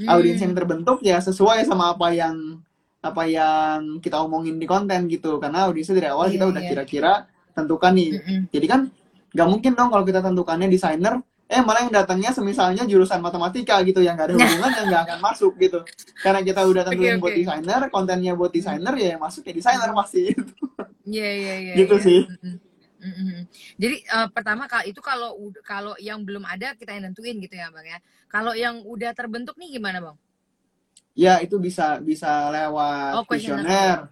[0.06, 0.60] audiens yang Hmm.
[0.62, 2.62] terbentuk ya sesuai sama apa yang
[3.00, 6.68] apa yang kita omongin di konten gitu karena audiensnya dari awal Iya, kita udah iya.
[6.70, 7.12] kira-kira
[7.50, 8.40] tentukan nih Mm-mm.
[8.52, 8.80] jadi kan
[9.30, 11.18] nggak mungkin dong kalau kita tentukannya desainer
[11.50, 15.18] eh malah yang datangnya semisalnya jurusan matematika gitu yang nggak ada hubungan yang nggak akan
[15.18, 15.82] masuk gitu
[16.22, 17.40] karena kita udah tentuin Oke, buat oke.
[17.42, 20.22] desainer kontennya buat desainer ya yang masuk ya desainer pasti
[21.10, 21.74] Iya iya iya.
[21.74, 22.06] Gitu iya.
[22.06, 22.20] sih.
[22.22, 22.56] Mm-mm.
[23.02, 23.38] Mm-mm.
[23.82, 25.30] Jadi eh, pertama kalau itu kalau
[25.66, 27.98] kalau yang belum ada kita yang nentuin gitu ya bang ya.
[28.30, 30.16] Kalau yang udah terbentuk nih gimana bang?
[31.14, 34.08] ya itu bisa bisa lewat Oh, kuesioner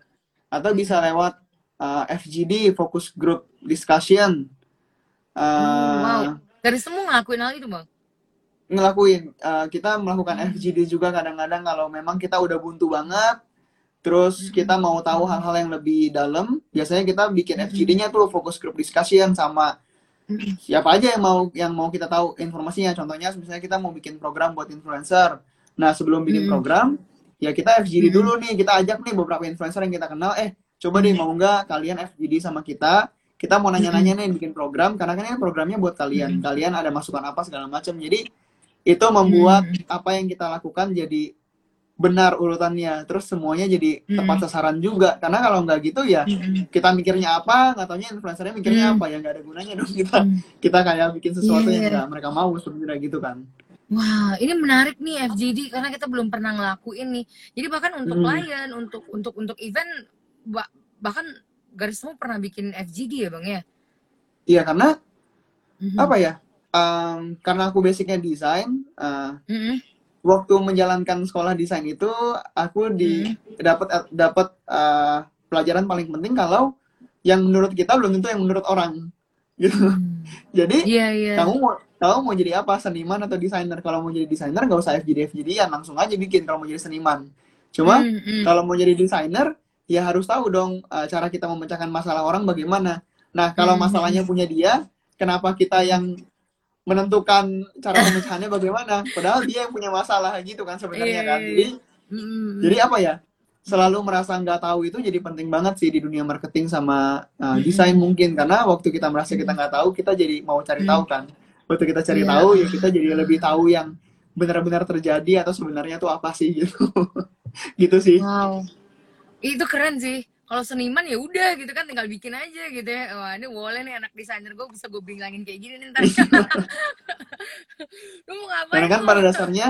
[0.50, 1.38] atau bisa lewat
[1.78, 4.50] uh, FGD focus group discussion
[5.38, 6.22] Uh, Hmm, wow.
[6.64, 7.86] Dari semua ngelakuin hal itu bang?
[8.68, 9.22] ngelakuin.
[9.40, 10.52] Uh, kita melakukan Hmm.
[10.52, 13.40] FGD juga kadang-kadang kalau memang kita udah buntu banget
[14.04, 14.54] terus Mm-mm.
[14.54, 17.68] kita mau tahu hal-hal yang lebih dalam biasanya kita bikin Mm-mm.
[17.72, 19.80] FGD-nya tuh focus group discussion sama.
[20.60, 22.92] Siapa aja yang mau yang mau kita tahu informasinya.
[22.92, 25.40] Contohnya misalnya kita mau bikin program buat influencer.
[25.80, 27.00] Nah sebelum bikin program
[27.40, 28.52] ya kita FGD dulu nih.
[28.60, 30.32] Kita ajak nih beberapa influencer yang kita kenal.
[30.36, 33.08] Eh coba deh mau nggak kalian FGD sama kita
[33.38, 36.42] kita mau nanya-nanya nih bikin program karena kan ini programnya buat kalian Mm.
[36.42, 38.26] kalian ada masukan apa segala macam jadi
[38.82, 39.86] itu membuat Mm.
[39.86, 41.22] apa yang kita lakukan jadi
[41.94, 44.18] benar urutannya terus semuanya jadi Mm.
[44.18, 46.66] tepat sasaran juga karena kalau nggak gitu ya Mm-mm.
[46.68, 48.94] kita mikirnya apa nggak taunya influencernya mikirnya Mm.
[48.94, 50.36] apa ya nggak ada gunanya dong kita Mm.
[50.58, 51.90] kita kayak bikin sesuatu Iya, yang iya.
[51.94, 53.38] nggak mereka mau sebenarnya gitu kan
[53.88, 57.24] Wah, ini menarik nih FGD karena kita belum pernah ngelakuin nih.
[57.56, 58.26] Jadi bahkan untuk Hmm.
[58.28, 60.04] klien, untuk untuk untuk event,
[60.44, 60.68] ba-
[61.00, 61.24] bahkan
[61.78, 63.60] garis semua pernah bikin FGD ya bang ya?
[64.44, 64.98] iya karena
[65.78, 65.94] Mhm.
[65.96, 66.32] apa ya?
[66.68, 69.74] em, karena aku basicnya desain, eh, Mhm.
[70.20, 72.10] waktu menjalankan sekolah desain itu
[72.52, 73.62] aku di Mhm.
[73.62, 75.18] dapat dapat eh,
[75.48, 76.76] pelajaran paling penting kalau
[77.24, 79.08] yang menurut kita belum tentu yang menurut orang
[79.62, 79.80] gitu.
[79.80, 80.20] Hmm.
[80.52, 81.34] Jadi Iya iya.
[81.40, 83.78] kamu mau kamu mau jadi apa seniman atau desainer?
[83.80, 87.26] Kalau mau jadi desainer nggak usah FGD FGD-an langsung aja bikin kalau mau jadi seniman.
[87.72, 88.42] Cuma Hmm, hmm.
[88.44, 89.56] kalau mau jadi desainer
[89.88, 93.00] ya harus tahu dong eh, cara kita memecahkan masalah orang bagaimana.
[93.32, 93.88] Nah kalau Hmm.
[93.88, 94.84] masalahnya punya dia,
[95.16, 96.14] kenapa kita yang
[96.84, 97.44] menentukan
[97.80, 99.04] cara pemecahannya bagaimana?
[99.12, 101.40] Padahal dia yang punya masalah gitu kan sebenarnya Iya, kan.
[101.42, 101.66] iya, Jadi
[102.08, 103.14] Hmm, jadi apa ya?
[103.60, 107.92] Selalu merasa nggak tahu itu jadi penting banget sih di dunia marketing sama uh, desain
[107.92, 111.28] mungkin karena waktu kita merasa kita nggak tahu kita jadi mau cari tahu kan.
[111.68, 112.32] Waktu kita cari Iya.
[112.32, 113.92] tahu ya kita jadi lebih tahu yang
[114.32, 116.88] benar-benar terjadi atau sebenarnya tuh apa sih gitu.
[117.76, 118.24] gitu sih.
[118.24, 118.64] Wow.
[119.40, 120.28] Itu keren sih.
[120.48, 123.12] Kalau seniman ya udah gitu kan tinggal bikin aja gitu ya.
[123.12, 126.02] Wah, ini boleh nih anak desainer gue bisa gue bilangin kayak gini nih ntar.
[128.26, 128.74] Lu mau ngapain?
[128.80, 129.66] Karena kan pada dasarnya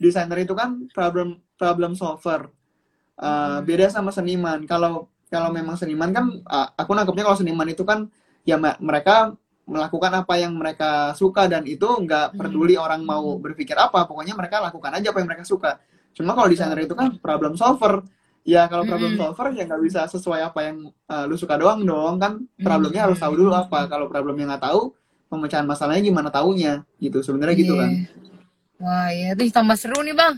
[0.00, 2.48] desainer itu kan problem problem solver.
[3.14, 3.62] Uh, Mm.
[3.62, 4.66] beda sama seniman.
[4.66, 8.10] Kalau kalau memang seniman kan uh, aku nangkepnya kalau seniman itu kan
[8.42, 12.38] ya me- mereka melakukan apa yang mereka suka dan itu nggak Hmm.
[12.42, 15.78] peduli orang mau berpikir apa, pokoknya mereka lakukan aja apa yang mereka suka.
[16.10, 18.02] Cuma kalau desainer itu kan problem solver.
[18.44, 19.20] Ya kalau problem Mm.
[19.24, 23.16] solver ya nggak bisa sesuai apa yang uh, lu suka doang dong kan problemnya harus
[23.16, 23.88] tahu dulu apa.
[23.88, 24.92] Kalau problemnya nggak tahu,
[25.32, 27.24] pemecahan masalahnya gimana taunya gitu.
[27.24, 27.88] Sebenarnya gitu kan.
[27.88, 28.04] Iya.
[28.84, 30.34] Wah ya itu tambah seru nih bang.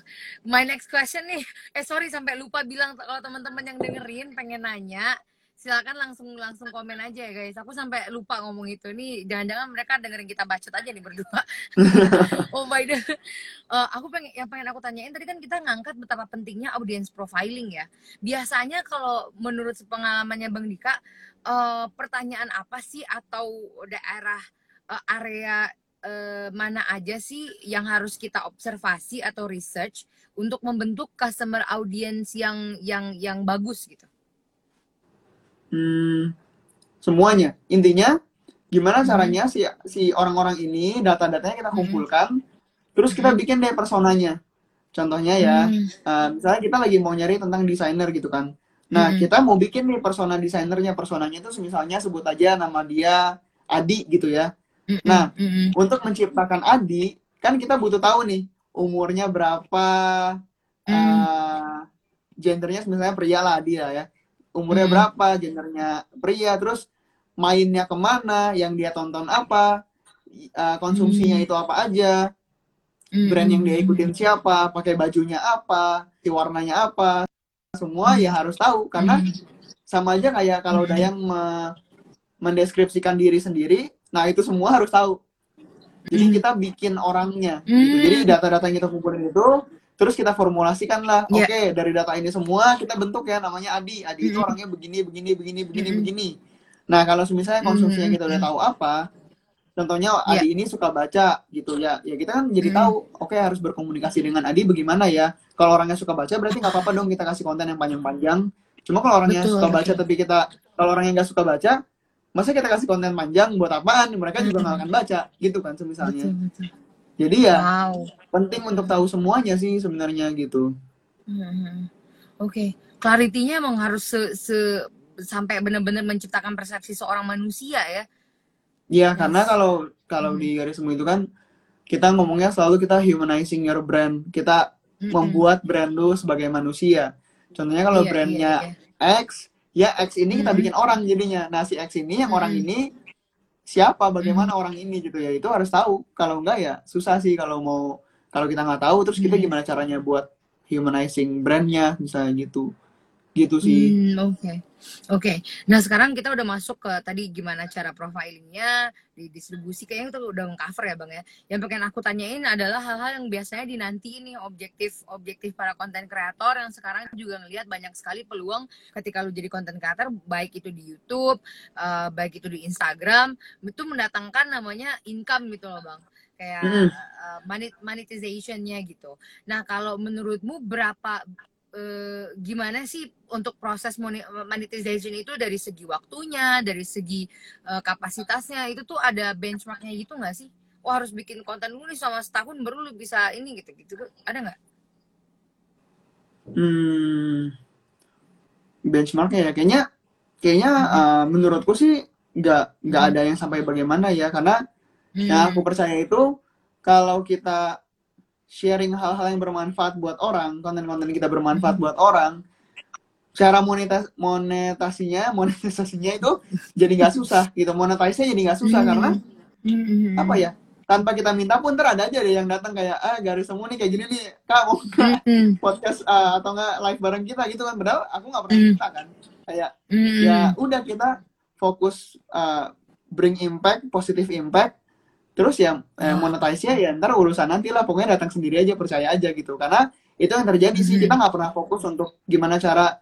[0.47, 1.43] My next question nih.
[1.75, 5.19] Eh sorry sampai lupa bilang kalau teman-teman yang dengerin pengen nanya,
[5.57, 7.57] silakan langsung langsung komen aja ya guys.
[7.57, 9.25] Aku sampai lupa ngomong itu nih.
[9.25, 11.41] Jangan-jangan mereka dengerin kita bacot aja nih berdua.
[12.57, 13.01] oh my god.
[13.67, 17.73] Eh, aku pengen yang pengen aku tanyain tadi kan kita ngangkat betapa pentingnya audience profiling
[17.73, 17.89] ya.
[18.21, 20.95] Biasanya kalau menurut pengalamannya Bang Dika,
[21.49, 23.49] eh, pertanyaan apa sih atau
[23.89, 24.43] daerah
[24.93, 25.73] eh, area
[26.05, 30.05] eh, mana aja sih yang harus kita observasi atau research
[30.37, 34.05] untuk membentuk customer audience yang yang yang bagus gitu.
[35.77, 36.33] Hmm,
[37.05, 37.53] semuanya.
[37.69, 38.17] Intinya
[38.73, 39.09] gimana Hmm.
[39.13, 41.79] caranya si si orang-orang ini data-datanya kita Hmm.
[41.85, 42.29] kumpulkan,
[42.97, 43.39] terus kita Hmm.
[43.39, 44.41] bikin deh personanya.
[44.97, 45.85] Contohnya ya, Hmm.
[45.85, 48.57] eh, misalnya kita lagi mau nyari tentang desainer gitu kan.
[48.89, 49.19] Nah, Hmm.
[49.21, 50.97] kita mau bikin nih persona desainernya.
[50.97, 53.37] Personanya itu misalnya sebut aja nama dia
[53.69, 54.57] Adi gitu ya.
[55.05, 59.89] Nah, mm-mm, Untuk menciptakan Adi, kan kita butuh tahu nih umurnya berapa,
[60.87, 60.95] Hmm.
[60.95, 61.79] eh,
[62.39, 64.05] gendernya misalnya pria lah dia ya.
[64.57, 64.95] Umurnya Hmm.
[64.97, 66.89] berapa, gendernya pria, terus
[67.37, 69.85] mainnya ke mana, yang dia tonton apa,
[70.33, 71.45] eh, konsumsinya Hmm.
[71.45, 72.33] itu apa aja,
[73.13, 73.29] mm-mm.
[73.29, 77.29] brand yang dia ikutin siapa, pakai bajunya apa, si warnanya apa,
[77.77, 79.29] semua ya harus tahu karena Hmm.
[79.85, 80.97] sama aja kayak kalau Hmm.
[80.97, 81.77] Dayang me-
[82.41, 85.21] mendeskripsikan diri sendiri, nah itu semua harus tahu.
[86.09, 86.35] Jadi Hmm.
[86.41, 87.77] kita bikin orangnya, gitu.
[87.77, 88.03] Hmm.
[88.09, 89.47] Jadi data-data yang kita kumpulin itu,
[89.97, 91.25] terus kita formulasikan lah.
[91.33, 91.45] Iya.
[91.49, 94.05] Oke, dari data ini semua kita bentuk ya namanya Adi.
[94.05, 94.45] Adi itu Hmm.
[94.47, 95.99] orangnya begini, begini, begini, begini, Hmm.
[96.05, 96.29] begini.
[96.87, 98.15] Nah kalau misalnya konsumsinya Hmm.
[98.15, 98.95] kita udah tahu apa,
[99.73, 100.41] contohnya Iya.
[100.41, 102.79] Adi ini suka baca gitu ya, ya kita kan jadi Hmm.
[102.79, 102.95] tahu.
[103.25, 105.33] Oke harus berkomunikasi dengan Adi bagaimana ya.
[105.57, 108.53] Kalau orangnya suka baca berarti nggak apa-apa dong kita kasih konten yang panjang-panjang.
[108.87, 110.39] Cuma kalau orangnya Betul, suka baca tapi kita
[110.77, 111.73] kalau orangnya nggak suka baca,
[112.31, 114.13] masa kita kasih konten panjang buat apaan?
[114.15, 116.29] Mereka juga nggak akan baca, gitu kan semisalnya.
[116.29, 116.86] Betul, betul.
[117.17, 118.05] Jadi ya Wow.
[118.29, 120.77] penting untuk tahu semuanya sih sebenarnya gitu.
[121.27, 121.89] Hmm.
[122.37, 124.85] Oke, clarity-nya emang harus se, se-
[125.17, 128.05] sampai benar-benar menciptakan persepsi seorang manusia ya.
[128.87, 129.19] Iya, Yes.
[129.19, 129.73] karena kalau
[130.07, 130.41] kalau Hmm.
[130.41, 131.27] di garis semua itu kan
[131.89, 134.29] kita ngomongnya selalu kita humanizing your brand.
[134.31, 135.13] Kita Mm-mm.
[135.13, 137.17] membuat brand lu sebagai manusia.
[137.51, 139.19] Contohnya kalau Iya, brandnya iya, iya.
[139.25, 139.29] X,
[139.73, 140.61] ya X ini kita Mm-mm.
[140.61, 141.49] bikin orang jadinya.
[141.49, 142.63] Nah, si X ini yang orang Mm-mm.
[142.63, 142.79] ini
[143.67, 145.31] siapa, bagaimana orang ini gitu ya.
[145.35, 146.07] Itu harus tahu.
[146.15, 147.83] Kalau enggak ya susah sih kalau mau
[148.33, 149.45] kalau kita nggak tahu terus kita Hmm.
[149.45, 150.25] gimana caranya buat
[150.71, 152.71] humanizing brandnya misalnya gitu.
[153.37, 153.93] Gitu sih.
[153.93, 154.53] Hmm, oke.
[155.13, 155.45] Oke.
[155.69, 160.45] Nah, sekarang kita udah masuk ke tadi gimana cara profilingnya, di distribusi kayaknya itu udah
[160.49, 161.23] mengcover ya, Bang ya.
[161.53, 166.61] Yang pengen aku tanyain adalah hal-hal yang biasanya dinanti ini objektif objektif para konten kreator
[166.61, 168.65] yang sekarang juga ngelihat banyak sekali peluang
[168.97, 171.41] ketika lu jadi konten kreator baik itu di YouTube,
[171.77, 176.01] eh, baik itu di Instagram, itu mendatangkan namanya income gitu loh, Bang.
[176.37, 179.17] Kayak eh, monet- monetization-nya gitu.
[179.45, 181.25] Nah, kalau menurutmu berapa
[181.77, 183.05] eh, gimana sih
[183.37, 183.95] untuk proses
[184.53, 187.23] monetization itu dari segi waktunya, dari segi
[187.71, 190.49] eh, kapasitasnya itu tuh ada benchmarknya gitu nggak sih?
[190.85, 193.95] Wah harus bikin konten dulu nih sama setahun baru lu bisa ini gitu gitu
[194.29, 194.59] ada nggak?
[196.55, 197.51] Hmm,
[198.87, 199.81] benchmarknya ya kayaknya
[200.43, 202.07] kayaknya uh, menurutku sih
[202.37, 203.11] nggak nggak Mhm.
[203.11, 204.65] ada yang sampai bagaimana ya karena
[205.17, 205.27] Hmm.
[205.33, 206.23] Yang aku percaya itu
[206.85, 207.81] kalau kita
[208.47, 211.83] sharing hal-hal yang bermanfaat buat orang, konten-konten kita bermanfaat Hmm.
[211.83, 212.33] buat orang,
[213.35, 216.31] cara monetas monetasinya, monetisasinya itu
[216.73, 217.71] jadi nggak susah gitu.
[217.71, 218.89] Monetisasinya jadi nggak susah Hmm.
[218.89, 219.11] karena
[219.67, 220.15] Hmm.
[220.17, 220.51] apa ya?
[220.87, 223.75] Tanpa kita minta pun ntar ada aja deh yang datang kayak ah garis temu nih
[223.75, 225.49] kayak gini nih, kak mau nggak Hmm.
[225.59, 227.75] podcast ah, atau nggak live bareng kita gitu kan?
[227.75, 228.69] Padahal aku nggak pernah Hmm.
[228.71, 229.07] minta kan.
[229.43, 229.71] Kayak
[230.23, 231.09] ya udah kita
[231.59, 232.71] fokus uh,
[233.07, 234.79] bring impact positive impact
[235.37, 236.17] terus yang eh, Ah.
[236.17, 240.33] monetize-nya ya ntar urusan nanti lah pokoknya datang sendiri aja percaya aja gitu karena itu
[240.33, 241.03] yang terjadi sih Mhm.
[241.05, 242.97] kita nggak pernah fokus untuk gimana cara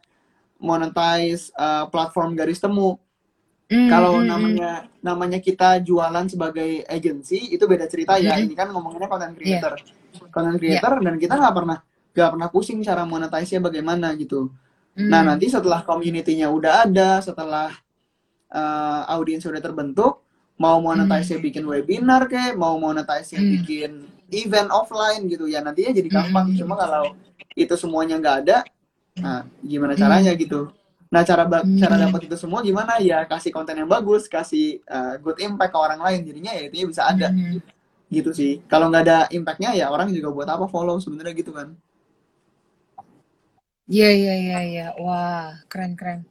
[0.59, 2.99] monetize uh, platform garis temu
[3.65, 3.89] Hmm.
[3.89, 4.29] kalau Hmm.
[4.29, 4.71] namanya
[5.01, 9.57] namanya kita jualan sebagai agency itu beda cerita ya ini kan ngomonginnya content Iya.
[9.63, 9.73] creator
[10.29, 11.79] content creator dan kita nggak pernah
[12.13, 14.51] nggak pernah pusing cara monetize-nya bagaimana gitu
[14.95, 15.11] Hmm.
[15.11, 17.67] Nah, nanti setelah community-nya udah ada, setelah
[18.47, 20.23] uh, audiens udah terbentuk,
[20.55, 23.53] mau monetize-nya bikin webinar kayak, mau monetize-nya Hmm.
[23.59, 23.91] bikin
[24.31, 26.55] event offline gitu ya, nantinya jadi gampang.
[26.55, 26.59] Hmm.
[26.59, 27.15] Cuma kalau
[27.55, 28.59] itu semuanya nggak ada,
[29.19, 30.03] nah gimana Hmm.
[30.07, 30.71] caranya gitu.
[31.11, 31.79] Nah, cara Hmm.
[31.79, 32.99] cara dapat itu semua gimana?
[32.99, 36.27] Ya kasih konten yang bagus, kasih uh, good impact ke orang lain.
[36.27, 37.63] Jadinya ya itu bisa ada Hmm.
[38.11, 38.63] gitu sih.
[38.67, 41.75] Kalau nggak ada impact-nya ya orang juga buat apa follow sebenarnya gitu kan.
[43.87, 44.87] Iya iya iya iya.
[44.99, 46.25] Wah, keren keren.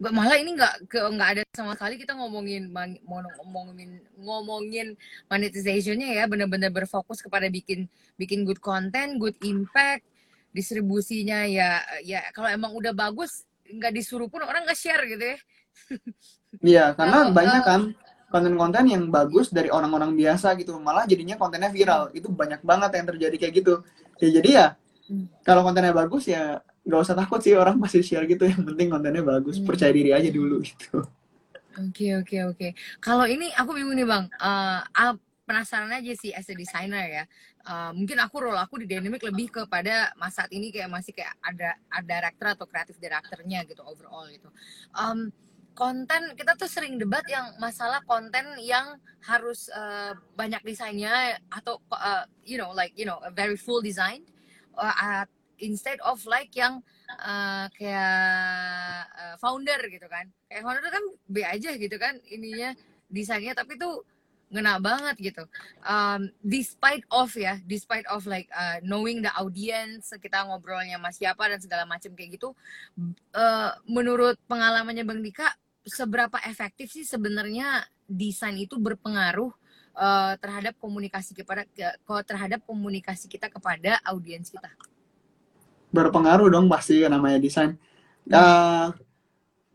[0.00, 2.72] Gak malah ini nggak ke nggak ada sama sekali kita ngomongin
[3.36, 4.96] ngomongin ngomongin
[5.28, 7.84] monetization-nya ya, benar-benar berfokus kepada bikin
[8.16, 10.08] bikin good content, good impact,
[10.56, 15.38] distribusinya ya ya kalau emang udah bagus nggak disuruh pun orang nggak share gitu ya.
[16.66, 17.80] Iya, karena Kalau, banyak kan
[18.26, 22.10] konten-konten yang bagus dari orang-orang biasa gitu, malah jadinya kontennya viral.
[22.10, 23.74] Itu banyak banget yang terjadi kayak gitu.
[24.18, 24.66] Ya jadi ya,
[25.10, 25.26] Hmm.
[25.42, 28.44] kalau kontennya bagus ya nggak usah takut sih orang pasti share gitu.
[28.50, 29.66] Yang penting kontennya bagus, Hmm.
[29.70, 31.06] percaya diri aja dulu gitu.
[31.78, 32.68] Oke oke oke.
[32.98, 34.26] Kalau ini aku bingung nih bang.
[34.42, 34.82] Ah,
[35.46, 37.24] penasaran aja sih as a designer ya.
[37.60, 41.34] Eh, mungkin aku role aku di Dynamic lebih kepada mas saat ini kayak masih kayak
[41.42, 44.46] ada ada director atau kreatif directornya gitu overall gitu.
[44.94, 45.28] Em,
[45.74, 48.94] konten kita tuh sering debat yang masalah konten yang
[49.26, 54.22] harus eh, banyak desainnya atau eh, you know like you know a very full design
[54.78, 55.26] uh,
[55.60, 56.84] instead of like yang
[57.20, 60.26] uh, kayak uh, founder gitu kan.
[60.50, 62.74] Kayak founder kan B aja gitu kan ininya
[63.10, 64.02] desainnya tapi tuh
[64.50, 65.44] ngena banget gitu.
[65.86, 71.42] Um, despite of ya despite of like uh, knowing the audience kita ngobrolnya sama siapa
[71.46, 72.50] dan segala macam kayak gitu
[73.38, 75.46] uh, menurut pengalamannya Bang Dika
[75.86, 79.54] seberapa efektif sih sebenarnya desain itu berpengaruh
[79.96, 81.86] uh, terhadap komunikasi kepada ke,
[82.26, 84.70] terhadap komunikasi kita kepada audiens kita
[85.90, 87.74] Berpengaruh dong pasti namanya desain.
[88.30, 88.94] Uh,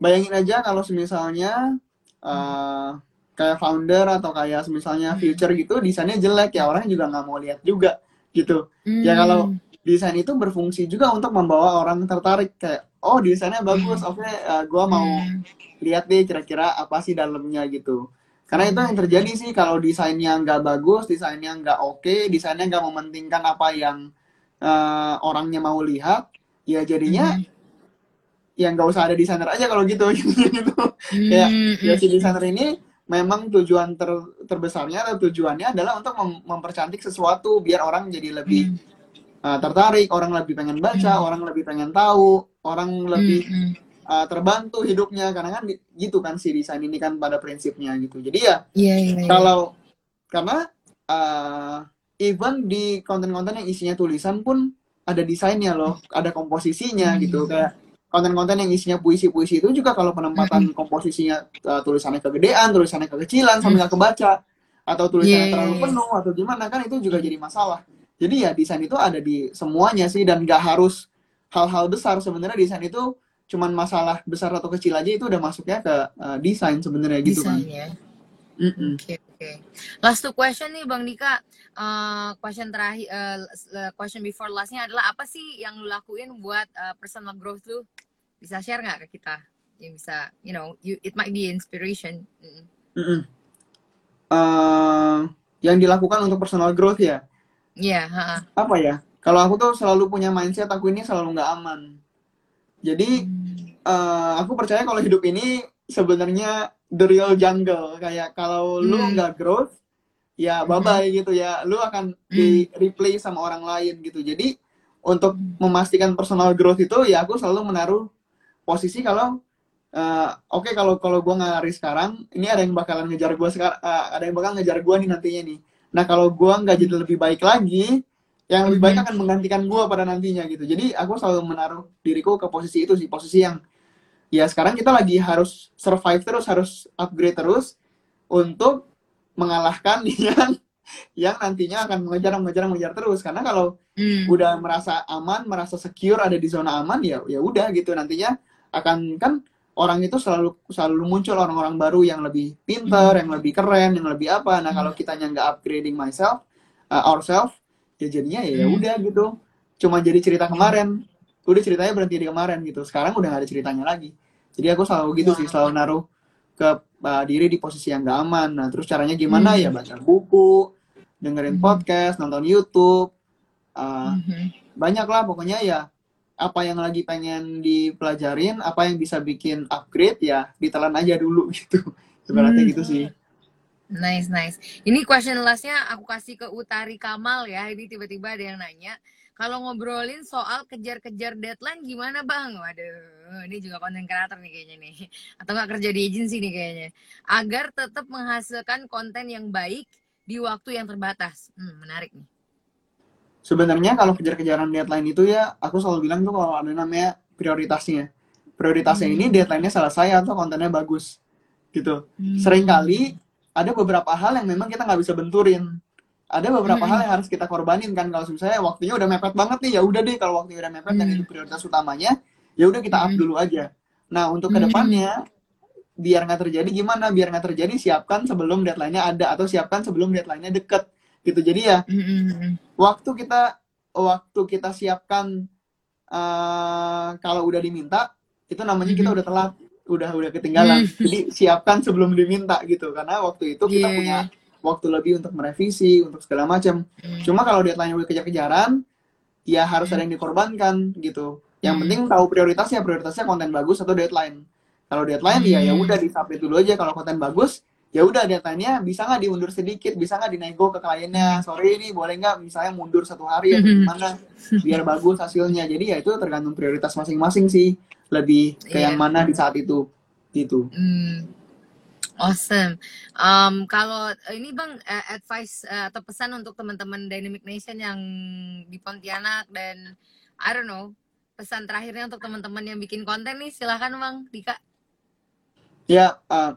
[0.00, 1.76] bayangin aja kalau misalnya
[2.24, 2.96] uh,
[3.36, 5.20] kayak founder atau kayak misalnya Hmm.
[5.20, 8.00] future gitu desainnya jelek ya orang juga nggak mau lihat juga
[8.32, 8.72] gitu.
[9.04, 9.20] Ya Hmm.
[9.20, 9.40] kalau
[9.84, 14.84] desain itu berfungsi juga untuk membawa orang tertarik kayak oh desainnya bagus, oke uh, gua
[14.88, 15.44] mau Hmm.
[15.84, 18.08] lihat deh kira-kira apa sih dalamnya gitu.
[18.46, 23.42] Karena itu yang terjadi sih kalau desainnya nggak bagus, desainnya nggak oke, desainnya nggak mementingkan
[23.42, 24.08] apa yang
[24.62, 26.30] uh, orangnya mau lihat,
[26.64, 27.44] ya jadinya Hmm.
[28.56, 30.74] ya nggak usah ada desainer aja kalau gitu gitu.
[31.28, 32.66] Kayak Hmm, ya si desainer ini
[33.06, 34.10] memang tujuan ter,
[34.50, 40.08] terbesarnya atau tujuannya adalah untuk mem- mempercantik sesuatu biar orang jadi lebih hmm, uh, tertarik,
[40.10, 41.26] orang lebih pengen baca, Hmm.
[41.28, 43.70] orang lebih pengen tahu, orang lebih hmm,
[44.08, 48.18] uh, terbantu hidupnya karena kan di- gitu kan si desain ini kan pada prinsipnya gitu.
[48.24, 49.28] Jadi ya Iya, iya, iya.
[49.30, 49.76] kalau
[50.26, 50.66] karena
[51.06, 51.78] uh,
[52.18, 54.72] even di konten-konten yang isinya tulisan pun
[55.06, 57.22] ada desainnya loh, ada komposisinya Hmm.
[57.22, 57.78] gitu kayak
[58.10, 63.84] konten-konten yang isinya puisi-puisi itu juga kalau penempatan komposisinya uh, tulisannya kegedean, tulisannya kekecilan sampai
[63.84, 64.32] nggak kebaca
[64.86, 67.82] atau tulisannya Iya, terlalu penuh atau gimana kan itu juga jadi masalah.
[68.16, 71.10] Jadi ya desain itu ada di semuanya sih dan nggak harus
[71.52, 73.12] hal-hal besar sebenarnya desain itu
[73.46, 77.60] cuman masalah besar atau kecil aja itu udah masuknya ke uh, desain sebenarnya gitu kan.
[77.62, 77.92] ya.
[78.56, 78.96] Mm-mm.
[78.96, 79.52] Oke oke.
[80.00, 81.44] Last two question nih Bang Dika.
[81.76, 86.94] Eh, question terakhir, eh, question before lastnya adalah apa sih yang lu lakuin buat eh,
[86.96, 87.84] personal growth lu?
[88.40, 89.36] Bisa share nggak ke kita?
[89.76, 92.24] Yang bisa, you know, you, it might be inspiration.
[92.40, 92.64] Mm.
[92.96, 93.20] Mm-mm.
[94.26, 95.18] Eh,
[95.62, 97.22] yang dilakukan untuk personal growth ya
[97.76, 98.42] Iya, ha-ha.
[98.58, 101.80] apa ya kalau aku tuh selalu punya mindset aku ini selalu nggak aman
[102.82, 103.70] jadi Hmm.
[103.86, 107.96] eh, aku percaya kalau hidup ini sebenarnya the real jungle.
[107.96, 109.12] Kayak kalau lu Hmm.
[109.14, 109.74] nggak growth
[110.36, 111.64] ya bye bye gitu ya.
[111.64, 114.20] Lu akan di replace sama orang lain gitu.
[114.20, 114.56] Jadi
[115.00, 118.04] untuk memastikan personal growth itu ya aku selalu menaruh
[118.62, 119.38] posisi kalau
[119.92, 123.78] eh, oke kalau kalau gue nggak lari sekarang ini ada yang bakalan ngejar gue sekarang
[123.80, 125.58] ada yang bakal ngejar gue nih nantinya nih.
[125.94, 128.02] Nah kalau gue nggak jadi lebih baik lagi
[128.46, 129.02] yang lebih baik Mhm.
[129.06, 130.66] akan menggantikan gue pada nantinya gitu.
[130.66, 133.56] Jadi aku selalu menaruh diriku ke posisi itu sih posisi yang
[134.30, 137.78] ya sekarang kita lagi harus survive terus harus upgrade terus
[138.26, 138.88] untuk
[139.38, 140.58] mengalahkan yang
[141.18, 144.28] yang nantinya akan mengejar mengejar mengejar terus karena kalau Hmm.
[144.28, 148.36] udah merasa aman, merasa secure ada di zona aman ya ya udah gitu nantinya
[148.68, 149.40] akan kan
[149.72, 154.28] orang itu selalu selalu muncul orang-orang baru yang lebih pinter, yang lebih keren, yang lebih
[154.28, 154.60] apa.
[154.60, 156.44] Nah, kalau kitanya nggak upgrading myself,
[156.92, 157.56] uh, ourselves,
[157.96, 158.76] ya jadinya ya ya Hmm.
[158.76, 159.24] udah gitu.
[159.80, 161.00] Cuma jadi cerita kemarin.
[161.46, 162.82] Udah ceritanya berhenti di kemarin gitu.
[162.82, 164.10] Sekarang udah nggak ada ceritanya lagi.
[164.52, 166.02] Jadi aku selalu gitu sih, selalu naruh
[166.56, 168.50] ke uh, diri di posisi yang nggak aman.
[168.50, 169.62] Nah, terus caranya gimana Hmm.
[169.62, 170.72] ya baca buku,
[171.16, 171.64] dengerin Hmm.
[171.64, 173.12] podcast, nonton YouTube,
[173.72, 174.74] uh, Mhm.
[174.74, 175.80] banyak lah pokoknya ya
[176.36, 181.80] apa yang lagi pengen dipelajarin apa yang bisa bikin upgrade ya ditelan aja dulu gitu
[182.28, 182.72] ibaratnya Hmm.
[182.76, 183.04] gitu sih
[183.86, 184.58] Nice, nice.
[184.82, 187.70] Ini question lastnya aku kasih ke Utari Kamal ya.
[187.70, 188.98] Ini tiba-tiba ada yang nanya.
[189.36, 192.50] Kalau ngobrolin soal kejar-kejar deadline gimana bang?
[192.56, 194.94] Waduh, ini juga konten kreator nih kayaknya nih.
[195.40, 196.88] Atau nggak kerja di agency nih kayaknya.
[197.28, 199.84] Agar tetap menghasilkan konten yang baik
[200.24, 201.52] di waktu yang terbatas.
[201.58, 202.26] Hmm, menarik nih.
[203.46, 208.10] sebenarnya kalau kejar-kejaran deadline itu ya aku selalu bilang tuh kalau ada namanya prioritasnya
[208.58, 211.22] prioritasnya ini deadline-nya selesai atau kontennya bagus
[211.70, 212.38] gitu Hmm.
[212.40, 213.14] sering kali
[213.54, 215.78] ada beberapa hal yang memang kita nggak bisa benturin
[216.26, 216.90] ada beberapa Hmm.
[216.90, 220.00] hal yang harus kita korbanin kan kalau misalnya waktunya udah mepet banget nih ya udah
[220.02, 221.14] deh kalau waktunya udah mepet dan Hmm.
[221.14, 222.10] itu prioritas utamanya
[222.54, 223.18] ya udah kita up Hmm.
[223.18, 223.70] dulu aja
[224.06, 224.58] nah untuk Hmm.
[224.58, 225.10] ke depannya
[225.94, 230.52] biar nggak terjadi gimana biar nggak terjadi siapkan sebelum deadline-nya ada atau siapkan sebelum deadline-nya
[230.52, 230.90] deket
[231.22, 231.78] gitu jadi ya
[232.76, 233.56] waktu kita
[233.92, 235.46] waktu kita siapkan
[236.06, 238.12] eh, kalau udah diminta
[238.46, 239.52] itu namanya kita udah telat
[239.86, 240.98] udah udah ketinggalan Hmm.
[241.00, 243.96] jadi siapkan sebelum diminta gitu karena waktu itu kita Iya.
[243.96, 244.18] punya
[244.66, 247.22] waktu lebih untuk merevisi untuk segala macam Hmm.
[247.22, 248.82] cuma kalau deadline udah kejar-kejaran
[249.46, 251.86] ya harus ada yang dikorbankan gitu yang Hmm.
[251.86, 254.42] penting tahu prioritasnya prioritasnya konten bagus atau deadline
[254.86, 255.82] kalau deadline ya ya Hmm.
[255.82, 260.18] udah disubmit dulu aja kalau konten bagus ya udah deadline-nya bisa nggak diundur sedikit bisa
[260.18, 263.86] nggak dinego ke kliennya sorry ini boleh nggak misalnya mundur satu hari atau Hmm.
[263.86, 264.08] gimana
[264.60, 268.90] biar bagus hasilnya jadi ya itu tergantung prioritas masing-masing sih lebih ke Iya.
[268.90, 269.86] yang mana di saat itu
[270.30, 271.24] gitu Hmm.
[272.16, 272.80] Awesome.
[273.12, 278.00] Um, kalau ini bang eh, advice eh, atau pesan untuk teman-teman Dynamic Nation yang
[278.72, 279.92] di Pontianak dan
[280.40, 280.96] I don't know
[281.36, 284.56] pesan terakhirnya untuk teman-teman yang bikin konten nih silahkan bang Dika.
[285.84, 286.52] ya eh,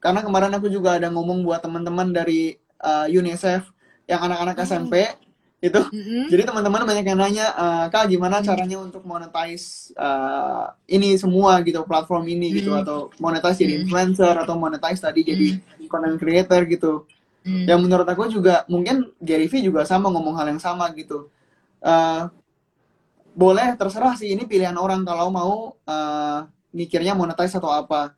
[0.00, 3.68] karena kemarin aku juga ada ngomong buat teman-teman dari eh, UNICEF
[4.08, 4.56] yang anak-anak.
[4.64, 5.12] SMP
[5.58, 6.30] itu Mm-mm.
[6.30, 11.82] Jadi teman-teman banyak yang nanya, "Eh, kak gimana caranya untuk monetize eh, ini semua gitu
[11.82, 12.82] platform ini gitu Hmm.
[12.86, 13.82] atau monetize jadi Hmm.
[13.82, 15.58] influencer atau monetize tadi jadi
[15.90, 17.02] content creator gitu.
[17.42, 17.66] Hmm.
[17.66, 21.26] Yang menurut aku juga mungkin Gary Vee juga sama ngomong hal yang sama gitu.
[21.82, 22.22] Eh,
[23.34, 26.38] boleh terserah sih ini pilihan orang kalau mau eh,
[26.70, 28.14] mikirnya monetize atau apa.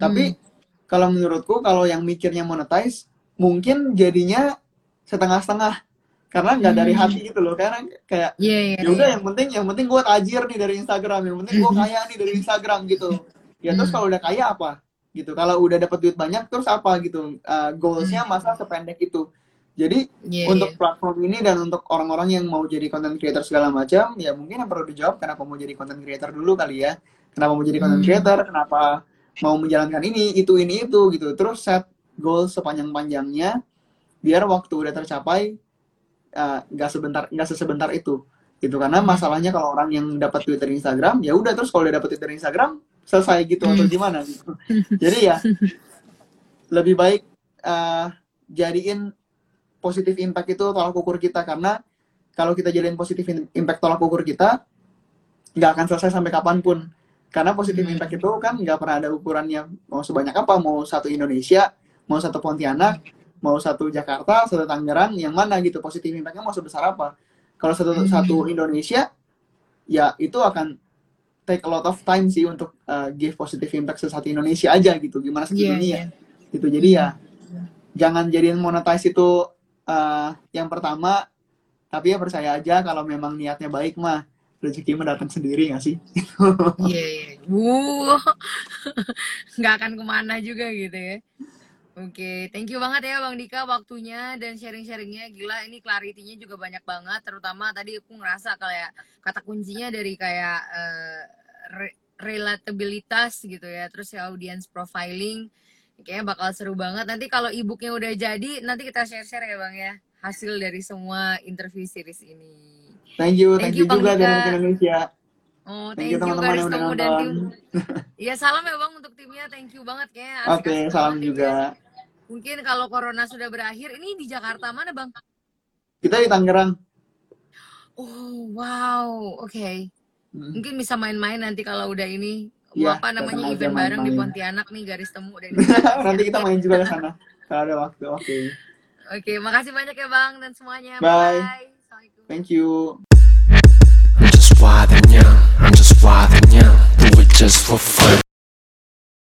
[0.00, 0.40] Tapi
[0.88, 3.04] kalau menurutku kalau yang mikirnya monetize
[3.36, 4.56] mungkin jadinya
[5.04, 5.84] setengah-setengah
[6.28, 7.00] karena nggak dari Hmm.
[7.02, 8.78] hati gitu loh karena kayak Iya iya.
[8.84, 9.14] ya udah iya.
[9.16, 12.32] yang penting yang penting gue tajir nih dari Instagram yang penting gue kaya nih dari
[12.36, 13.08] Instagram gitu
[13.58, 13.94] ya terus Hmm.
[13.94, 14.70] kalau udah kaya apa
[15.10, 19.32] gitu kalau udah dapat duit banyak terus apa gitu Uh, goalsnya masa sependek itu
[19.72, 20.76] jadi Iya, untuk iya.
[20.76, 24.68] platform ini dan untuk orang-orang yang mau jadi content creator segala macam ya mungkin yang
[24.68, 27.00] perlu dijawab kenapa mau jadi content creator dulu kali ya
[27.32, 28.06] kenapa mau jadi content Hmm.
[28.06, 28.82] creator kenapa
[29.38, 33.62] mau menjalankan ini itu ini itu gitu terus set goal sepanjang panjangnya
[34.18, 35.54] biar waktu udah tercapai
[36.34, 38.24] uh, nggak sebentar nggak sesebentar itu
[38.58, 42.18] gitu karena masalahnya kalau orang yang dapat dari Instagram ya udah terus kalau udah dapat
[42.18, 43.92] dari Instagram selesai gitu atau Hmm.
[43.92, 44.50] gimana gitu
[44.98, 45.36] jadi ya
[46.68, 47.22] lebih baik
[47.64, 48.12] uh,
[48.50, 49.14] jadiin
[49.78, 51.80] positif impact itu tolak ukur kita karena
[52.34, 53.24] kalau kita jadiin positif
[53.54, 54.66] impact tolak ukur kita
[55.54, 56.90] nggak akan selesai sampai kapan pun
[57.30, 57.94] karena positif Hmm.
[57.96, 61.72] impact itu kan nggak pernah ada ukurannya mau sebanyak apa mau satu Indonesia
[62.08, 63.00] mau satu Pontianak
[63.38, 67.14] mau satu Jakarta satu Tangerang yang mana gitu positif impactnya mau sebesar apa
[67.54, 68.06] kalau satu Hmm.
[68.06, 69.10] satu Indonesia
[69.84, 70.76] ya itu akan
[71.42, 74.92] take a lot of time sih untuk uh, give positive impact ke satu Indonesia aja
[74.94, 76.02] gitu gimana satu Iya, dunia iya.
[76.50, 77.06] gitu jadi ya
[77.92, 79.48] jangan jadiin monetize itu
[79.84, 81.26] uh, yang pertama
[81.88, 84.28] tapi ya percaya aja kalau memang niatnya baik mah
[84.60, 85.96] rezeki mah datang sendiri nggak sih
[86.84, 87.26] Iya, iya.
[87.48, 88.18] Wuh.
[89.58, 91.16] Nggak akan ke mana juga gitu ya.
[91.98, 95.34] Oke, thank you banget ya Bang Dika waktunya dan sharing-sharingnya.
[95.34, 97.20] Gila, ini clarity-nya juga banyak banget.
[97.26, 98.94] Terutama tadi aku ngerasa kayak
[99.24, 101.22] kata kuncinya dari kayak eh,
[101.74, 105.46] re- relatabilitas gitu ya terus ya audience profiling
[106.02, 109.92] kayaknya bakal seru banget nanti kalau ebooknya udah jadi nanti kita share-share ya bang ya
[110.22, 112.54] hasil dari semua interview series ini
[113.18, 114.98] Thank you, Thank thank, you, you Bang juga dari Indonesia.
[115.66, 117.32] oh Thank thank you teman-teman yang udah dan tim.
[118.26, 121.54] Iya salam ya bang untuk timnya thank you banget kayaknya Oke, asik-asik salam banget timnya.
[122.28, 125.08] Mungkin kalau corona sudah berakhir ini di Jakarta mana bang
[125.98, 126.76] Kita di Tangerang.
[127.94, 129.08] oh wow
[129.40, 129.90] oke
[130.28, 130.52] Hmm.
[130.52, 134.28] mungkin bisa main-main nanti kalau udah ini Iya, apa namanya event bareng di main-main.
[134.28, 135.56] Pontianak nih garis temu dan
[136.06, 137.16] Nanti kita main juga ke sana.
[137.48, 138.04] Kalau ada waktu.
[138.12, 138.38] Oke.
[139.08, 141.00] Oke, makasih banyak ya Bang dan semuanya.
[141.00, 141.40] Bye.
[141.80, 142.22] Assalamualaikum.
[142.28, 143.00] Thank you.
[144.20, 145.36] I'm just wild and young.
[145.64, 146.76] I'm just wild and young.
[147.00, 148.20] Do it just for fun.